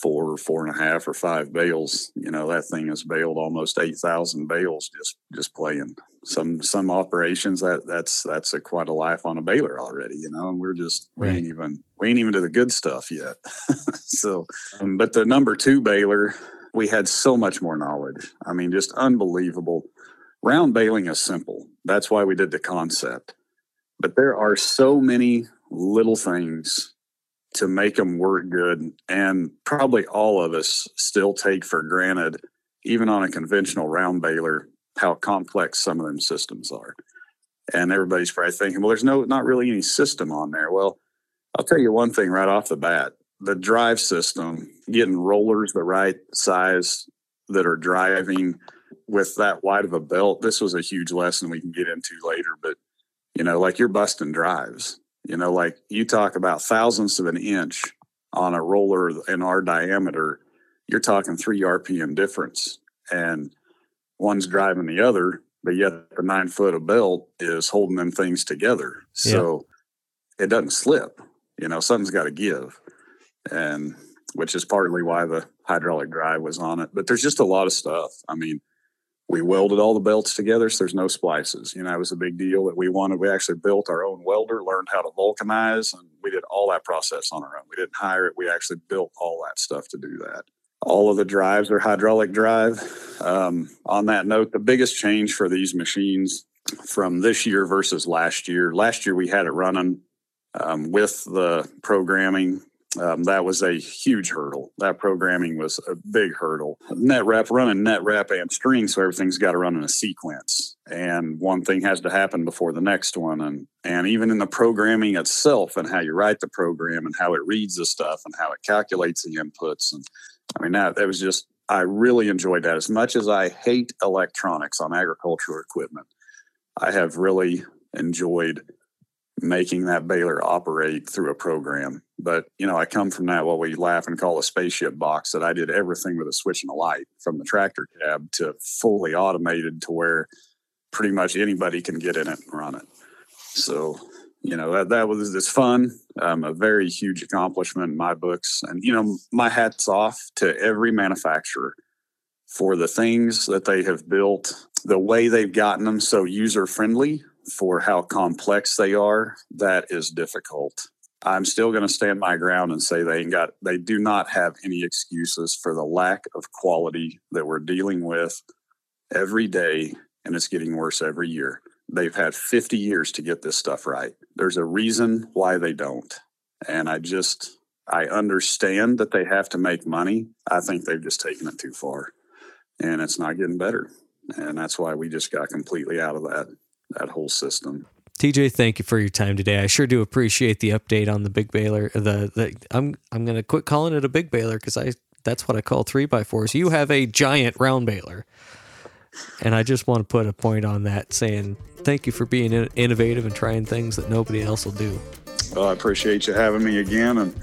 four, 0.00 0.30
or 0.32 0.36
four 0.36 0.66
and 0.66 0.74
a 0.74 0.82
half 0.82 1.06
or 1.06 1.14
five 1.14 1.52
bales, 1.52 2.10
you 2.14 2.30
know, 2.30 2.48
that 2.48 2.64
thing 2.64 2.88
has 2.88 3.04
baled 3.04 3.36
almost 3.36 3.78
8,000 3.78 4.48
bales 4.48 4.90
just, 4.96 5.16
just 5.34 5.54
playing 5.54 5.94
some, 6.24 6.62
some 6.62 6.90
operations 6.90 7.60
that 7.60 7.86
that's, 7.86 8.22
that's 8.22 8.54
a 8.54 8.60
quite 8.60 8.88
a 8.88 8.92
life 8.92 9.26
on 9.26 9.38
a 9.38 9.42
baler 9.42 9.78
already, 9.78 10.16
you 10.16 10.30
know, 10.30 10.48
and 10.48 10.58
we're 10.58 10.72
just, 10.72 11.10
we 11.14 11.28
ain't 11.28 11.46
even, 11.46 11.82
we 11.98 12.08
ain't 12.08 12.18
even 12.18 12.32
to 12.32 12.40
the 12.40 12.48
good 12.48 12.72
stuff 12.72 13.10
yet. 13.10 13.36
so, 13.94 14.46
um, 14.80 14.96
but 14.96 15.12
the 15.12 15.24
number 15.26 15.54
two 15.54 15.80
baler, 15.80 16.34
we 16.74 16.88
had 16.88 17.06
so 17.06 17.36
much 17.36 17.60
more 17.60 17.76
knowledge. 17.76 18.30
I 18.46 18.54
mean, 18.54 18.72
just 18.72 18.92
unbelievable. 18.94 19.84
Round 20.42 20.72
baling 20.72 21.06
is 21.06 21.20
simple. 21.20 21.68
That's 21.84 22.10
why 22.10 22.24
we 22.24 22.34
did 22.34 22.50
the 22.50 22.58
concept. 22.58 23.34
But 24.02 24.16
there 24.16 24.36
are 24.36 24.56
so 24.56 25.00
many 25.00 25.46
little 25.70 26.16
things 26.16 26.94
to 27.54 27.68
make 27.68 27.94
them 27.94 28.18
work 28.18 28.48
good. 28.50 28.92
And 29.08 29.50
probably 29.64 30.04
all 30.06 30.42
of 30.42 30.54
us 30.54 30.88
still 30.96 31.34
take 31.34 31.64
for 31.64 31.82
granted, 31.82 32.36
even 32.84 33.08
on 33.08 33.22
a 33.22 33.30
conventional 33.30 33.88
round 33.88 34.20
baler, 34.20 34.68
how 34.98 35.14
complex 35.14 35.78
some 35.78 36.00
of 36.00 36.06
them 36.06 36.20
systems 36.20 36.72
are. 36.72 36.94
And 37.72 37.92
everybody's 37.92 38.32
probably 38.32 38.52
thinking, 38.52 38.80
well, 38.80 38.88
there's 38.88 39.04
no, 39.04 39.22
not 39.22 39.44
really 39.44 39.70
any 39.70 39.82
system 39.82 40.32
on 40.32 40.50
there. 40.50 40.72
Well, 40.72 40.98
I'll 41.56 41.64
tell 41.64 41.78
you 41.78 41.92
one 41.92 42.12
thing 42.12 42.28
right 42.28 42.48
off 42.48 42.68
the 42.68 42.76
bat 42.76 43.12
the 43.44 43.54
drive 43.56 43.98
system, 43.98 44.70
getting 44.90 45.16
rollers 45.16 45.72
the 45.72 45.82
right 45.82 46.14
size 46.32 47.08
that 47.48 47.66
are 47.66 47.76
driving 47.76 48.54
with 49.08 49.34
that 49.36 49.64
wide 49.64 49.84
of 49.84 49.92
a 49.92 50.00
belt. 50.00 50.42
This 50.42 50.60
was 50.60 50.74
a 50.74 50.80
huge 50.80 51.10
lesson 51.10 51.50
we 51.50 51.60
can 51.60 51.72
get 51.72 51.88
into 51.88 52.14
later, 52.22 52.56
but 52.62 52.76
you 53.34 53.44
know, 53.44 53.58
like 53.60 53.78
you're 53.78 53.88
busting 53.88 54.32
drives. 54.32 55.00
You 55.24 55.36
know, 55.36 55.52
like 55.52 55.78
you 55.88 56.04
talk 56.04 56.36
about 56.36 56.62
thousandths 56.62 57.18
of 57.18 57.26
an 57.26 57.36
inch 57.36 57.84
on 58.32 58.54
a 58.54 58.62
roller 58.62 59.10
in 59.28 59.42
our 59.42 59.60
diameter, 59.60 60.40
you're 60.88 61.00
talking 61.00 61.36
three 61.36 61.60
RPM 61.60 62.14
difference. 62.14 62.78
And 63.10 63.54
one's 64.18 64.46
driving 64.46 64.86
the 64.86 65.00
other, 65.00 65.42
but 65.62 65.76
yet 65.76 65.92
the 66.16 66.22
nine 66.22 66.48
foot 66.48 66.74
of 66.74 66.86
belt 66.86 67.28
is 67.38 67.68
holding 67.68 67.96
them 67.96 68.10
things 68.10 68.44
together. 68.44 69.04
So 69.12 69.66
it 70.38 70.48
doesn't 70.48 70.72
slip. 70.72 71.20
You 71.60 71.68
know, 71.68 71.80
something's 71.80 72.10
got 72.10 72.24
to 72.24 72.30
give. 72.30 72.80
And 73.50 73.94
which 74.34 74.54
is 74.54 74.64
partly 74.64 75.02
why 75.02 75.26
the 75.26 75.46
hydraulic 75.64 76.10
drive 76.10 76.42
was 76.42 76.58
on 76.58 76.80
it. 76.80 76.90
But 76.92 77.06
there's 77.06 77.22
just 77.22 77.40
a 77.40 77.44
lot 77.44 77.66
of 77.66 77.72
stuff. 77.72 78.10
I 78.28 78.34
mean, 78.34 78.60
we 79.32 79.40
welded 79.40 79.78
all 79.78 79.94
the 79.94 80.00
belts 80.00 80.34
together, 80.34 80.68
so 80.68 80.84
there's 80.84 80.94
no 80.94 81.08
splices. 81.08 81.74
You 81.74 81.82
know, 81.82 81.94
it 81.94 81.98
was 81.98 82.12
a 82.12 82.16
big 82.16 82.36
deal 82.36 82.66
that 82.66 82.76
we 82.76 82.90
wanted. 82.90 83.18
We 83.18 83.30
actually 83.30 83.56
built 83.56 83.88
our 83.88 84.04
own 84.04 84.22
welder, 84.24 84.62
learned 84.62 84.88
how 84.92 85.00
to 85.00 85.08
vulcanize, 85.16 85.94
and 85.94 86.06
we 86.22 86.30
did 86.30 86.44
all 86.50 86.70
that 86.70 86.84
process 86.84 87.32
on 87.32 87.42
our 87.42 87.56
own. 87.56 87.64
We 87.70 87.76
didn't 87.76 87.96
hire 87.96 88.26
it. 88.26 88.34
We 88.36 88.50
actually 88.50 88.80
built 88.90 89.10
all 89.16 89.42
that 89.46 89.58
stuff 89.58 89.88
to 89.88 89.96
do 89.96 90.18
that. 90.18 90.42
All 90.82 91.10
of 91.10 91.16
the 91.16 91.24
drives 91.24 91.70
are 91.70 91.78
hydraulic 91.78 92.32
drive. 92.32 92.78
Um, 93.22 93.70
on 93.86 94.04
that 94.06 94.26
note, 94.26 94.52
the 94.52 94.58
biggest 94.58 94.98
change 94.98 95.32
for 95.32 95.48
these 95.48 95.74
machines 95.74 96.44
from 96.86 97.22
this 97.22 97.46
year 97.46 97.64
versus 97.64 98.06
last 98.06 98.48
year. 98.48 98.74
Last 98.74 99.06
year 99.06 99.14
we 99.14 99.28
had 99.28 99.46
it 99.46 99.52
running 99.52 100.02
um, 100.60 100.92
with 100.92 101.24
the 101.24 101.66
programming 101.82 102.60
um, 103.00 103.24
that 103.24 103.44
was 103.44 103.62
a 103.62 103.72
huge 103.72 104.30
hurdle. 104.30 104.72
That 104.78 104.98
programming 104.98 105.56
was 105.56 105.80
a 105.88 105.94
big 105.94 106.34
hurdle. 106.34 106.78
Net 106.90 107.24
wrap 107.24 107.50
running 107.50 107.82
net 107.82 108.02
wrap 108.02 108.30
and 108.30 108.52
string, 108.52 108.86
so 108.86 109.02
everything's 109.02 109.38
got 109.38 109.52
to 109.52 109.58
run 109.58 109.76
in 109.76 109.84
a 109.84 109.88
sequence, 109.88 110.76
and 110.90 111.40
one 111.40 111.62
thing 111.62 111.80
has 111.82 112.00
to 112.02 112.10
happen 112.10 112.44
before 112.44 112.72
the 112.72 112.80
next 112.80 113.16
one. 113.16 113.40
And 113.40 113.66
and 113.84 114.06
even 114.06 114.30
in 114.30 114.38
the 114.38 114.46
programming 114.46 115.16
itself, 115.16 115.76
and 115.76 115.88
how 115.88 116.00
you 116.00 116.12
write 116.12 116.40
the 116.40 116.48
program, 116.48 117.06
and 117.06 117.14
how 117.18 117.34
it 117.34 117.40
reads 117.46 117.76
the 117.76 117.86
stuff, 117.86 118.20
and 118.26 118.34
how 118.38 118.52
it 118.52 118.60
calculates 118.66 119.22
the 119.22 119.36
inputs, 119.36 119.92
and 119.92 120.04
I 120.58 120.62
mean 120.62 120.72
that 120.72 120.96
that 120.96 121.06
was 121.06 121.20
just 121.20 121.46
I 121.68 121.80
really 121.80 122.28
enjoyed 122.28 122.64
that. 122.64 122.76
As 122.76 122.90
much 122.90 123.16
as 123.16 123.28
I 123.28 123.48
hate 123.48 123.92
electronics 124.02 124.80
on 124.80 124.94
agricultural 124.94 125.60
equipment, 125.60 126.06
I 126.78 126.92
have 126.92 127.16
really 127.16 127.64
enjoyed 127.94 128.62
making 129.42 129.86
that 129.86 130.06
baler 130.06 130.42
operate 130.44 131.08
through 131.08 131.30
a 131.30 131.34
program. 131.34 132.02
But 132.18 132.46
you 132.58 132.66
know, 132.66 132.76
I 132.76 132.84
come 132.84 133.10
from 133.10 133.26
that 133.26 133.44
what 133.44 133.58
we 133.58 133.74
laugh 133.74 134.06
and 134.06 134.18
call 134.18 134.38
a 134.38 134.42
spaceship 134.42 134.98
box 134.98 135.32
that 135.32 135.42
I 135.42 135.52
did 135.52 135.70
everything 135.70 136.16
with 136.16 136.28
a 136.28 136.32
switch 136.32 136.62
and 136.62 136.70
a 136.70 136.74
light 136.74 137.06
from 137.18 137.38
the 137.38 137.44
tractor 137.44 137.88
cab 138.00 138.30
to 138.32 138.54
fully 138.60 139.14
automated 139.14 139.82
to 139.82 139.92
where 139.92 140.28
pretty 140.92 141.12
much 141.12 141.36
anybody 141.36 141.82
can 141.82 141.98
get 141.98 142.16
in 142.16 142.28
it 142.28 142.38
and 142.38 142.52
run 142.52 142.74
it. 142.74 142.86
So, 143.54 143.98
you 144.42 144.56
know, 144.56 144.72
that 144.72 144.90
that 144.90 145.08
was 145.08 145.34
it's 145.34 145.48
fun, 145.48 145.90
um, 146.20 146.44
a 146.44 146.52
very 146.52 146.88
huge 146.88 147.22
accomplishment 147.22 147.90
in 147.90 147.96
my 147.96 148.14
books. 148.14 148.62
And 148.62 148.82
you 148.84 148.92
know, 148.92 149.18
my 149.32 149.48
hats 149.48 149.88
off 149.88 150.20
to 150.36 150.56
every 150.58 150.92
manufacturer 150.92 151.74
for 152.46 152.76
the 152.76 152.88
things 152.88 153.46
that 153.46 153.64
they 153.64 153.82
have 153.82 154.08
built, 154.08 154.66
the 154.84 154.98
way 154.98 155.28
they've 155.28 155.52
gotten 155.52 155.84
them 155.84 156.00
so 156.00 156.24
user 156.24 156.66
friendly 156.66 157.22
for 157.50 157.80
how 157.80 158.02
complex 158.02 158.76
they 158.76 158.94
are, 158.94 159.36
that 159.50 159.86
is 159.90 160.10
difficult. 160.10 160.88
I'm 161.24 161.44
still 161.44 161.70
going 161.70 161.82
to 161.82 161.88
stand 161.88 162.18
my 162.18 162.36
ground 162.36 162.72
and 162.72 162.82
say 162.82 163.02
they 163.02 163.20
ain't 163.20 163.30
got, 163.30 163.50
they 163.64 163.78
do 163.78 163.98
not 163.98 164.30
have 164.30 164.56
any 164.64 164.82
excuses 164.82 165.58
for 165.60 165.74
the 165.74 165.84
lack 165.84 166.24
of 166.34 166.50
quality 166.50 167.20
that 167.30 167.46
we're 167.46 167.60
dealing 167.60 168.04
with 168.04 168.42
every 169.14 169.46
day, 169.46 169.94
and 170.24 170.34
it's 170.34 170.48
getting 170.48 170.76
worse 170.76 171.00
every 171.00 171.28
year. 171.28 171.62
They've 171.92 172.14
had 172.14 172.34
50 172.34 172.76
years 172.76 173.12
to 173.12 173.22
get 173.22 173.42
this 173.42 173.56
stuff 173.56 173.86
right. 173.86 174.12
There's 174.34 174.56
a 174.56 174.64
reason 174.64 175.28
why 175.32 175.58
they 175.58 175.72
don't. 175.72 176.12
And 176.66 176.88
I 176.88 176.98
just, 176.98 177.50
I 177.86 178.06
understand 178.06 178.98
that 178.98 179.10
they 179.10 179.24
have 179.24 179.48
to 179.50 179.58
make 179.58 179.86
money. 179.86 180.28
I 180.50 180.60
think 180.60 180.84
they've 180.84 181.02
just 181.02 181.20
taken 181.20 181.46
it 181.48 181.58
too 181.58 181.72
far 181.72 182.12
and 182.82 183.00
it's 183.00 183.18
not 183.18 183.36
getting 183.38 183.58
better. 183.58 183.90
And 184.36 184.56
that's 184.56 184.78
why 184.78 184.94
we 184.94 185.08
just 185.08 185.30
got 185.30 185.48
completely 185.48 186.00
out 186.00 186.16
of 186.16 186.22
that 186.22 186.54
that 186.98 187.10
whole 187.10 187.28
system. 187.28 187.86
TJ, 188.18 188.52
thank 188.52 188.78
you 188.78 188.84
for 188.84 188.98
your 188.98 189.08
time 189.08 189.36
today. 189.36 189.58
I 189.58 189.66
sure 189.66 189.86
do 189.86 190.00
appreciate 190.00 190.60
the 190.60 190.70
update 190.70 191.12
on 191.12 191.22
the 191.22 191.30
big 191.30 191.50
baler. 191.50 191.88
The, 191.88 192.30
the 192.34 192.56
I'm 192.70 192.94
I'm 193.10 193.24
gonna 193.24 193.42
quit 193.42 193.64
calling 193.64 193.94
it 193.94 194.04
a 194.04 194.08
big 194.08 194.30
baler 194.30 194.58
because 194.58 194.76
I 194.76 194.92
that's 195.24 195.48
what 195.48 195.56
I 195.56 195.60
call 195.60 195.82
three 195.82 196.06
by 196.06 196.24
fours. 196.24 196.54
You 196.54 196.70
have 196.70 196.90
a 196.90 197.06
giant 197.06 197.56
round 197.58 197.86
baler. 197.86 198.26
And 199.42 199.54
I 199.54 199.62
just 199.62 199.86
want 199.86 200.00
to 200.00 200.04
put 200.04 200.26
a 200.26 200.32
point 200.32 200.64
on 200.64 200.84
that 200.84 201.12
saying 201.12 201.56
thank 201.78 202.06
you 202.06 202.12
for 202.12 202.24
being 202.24 202.52
innovative 202.52 203.26
and 203.26 203.34
trying 203.34 203.66
things 203.66 203.96
that 203.96 204.08
nobody 204.08 204.42
else 204.42 204.64
will 204.64 204.72
do. 204.72 204.98
Well, 205.54 205.68
I 205.68 205.72
appreciate 205.72 206.26
you 206.26 206.32
having 206.32 206.64
me 206.64 206.78
again 206.78 207.18
and 207.18 207.34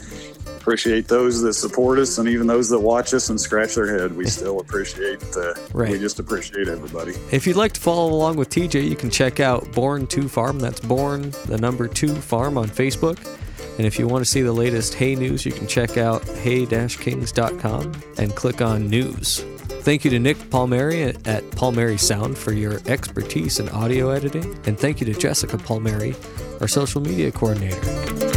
appreciate 0.69 1.07
those 1.07 1.41
that 1.41 1.53
support 1.55 1.97
us 1.97 2.19
and 2.19 2.29
even 2.29 2.45
those 2.45 2.69
that 2.69 2.77
watch 2.77 3.15
us 3.15 3.29
and 3.29 3.41
scratch 3.41 3.73
their 3.73 3.97
head. 3.97 4.15
We 4.15 4.27
still 4.27 4.59
appreciate 4.59 5.19
uh, 5.35 5.55
Right. 5.73 5.89
we 5.89 5.97
just 5.97 6.19
appreciate 6.19 6.67
everybody. 6.67 7.13
If 7.31 7.47
you'd 7.47 7.55
like 7.55 7.73
to 7.73 7.81
follow 7.81 8.13
along 8.13 8.35
with 8.37 8.51
TJ, 8.51 8.87
you 8.87 8.95
can 8.95 9.09
check 9.09 9.39
out 9.39 9.71
Born 9.71 10.05
2 10.05 10.29
Farm. 10.29 10.59
That's 10.59 10.79
Born, 10.79 11.31
the 11.47 11.57
number 11.57 11.87
2 11.87 12.13
Farm 12.13 12.55
on 12.55 12.67
Facebook. 12.67 13.17
And 13.79 13.87
if 13.87 13.97
you 13.97 14.07
want 14.07 14.23
to 14.23 14.29
see 14.29 14.43
the 14.43 14.53
latest 14.53 14.93
hay 14.93 15.15
news, 15.15 15.43
you 15.43 15.51
can 15.51 15.65
check 15.65 15.97
out 15.97 16.23
hay-kings.com 16.27 18.03
and 18.19 18.35
click 18.35 18.61
on 18.61 18.87
news. 18.87 19.39
Thank 19.81 20.05
you 20.05 20.11
to 20.11 20.19
Nick 20.19 20.51
Palmieri 20.51 21.01
at 21.01 21.27
at 21.27 21.49
Palmieri 21.51 21.97
Sound 21.97 22.37
for 22.37 22.53
your 22.53 22.79
expertise 22.85 23.59
in 23.59 23.69
audio 23.69 24.11
editing. 24.11 24.45
And 24.67 24.77
thank 24.77 25.01
you 25.01 25.11
to 25.11 25.19
Jessica 25.19 25.57
Palmieri, 25.57 26.13
our 26.61 26.67
social 26.67 27.01
media 27.01 27.31
coordinator. 27.31 28.28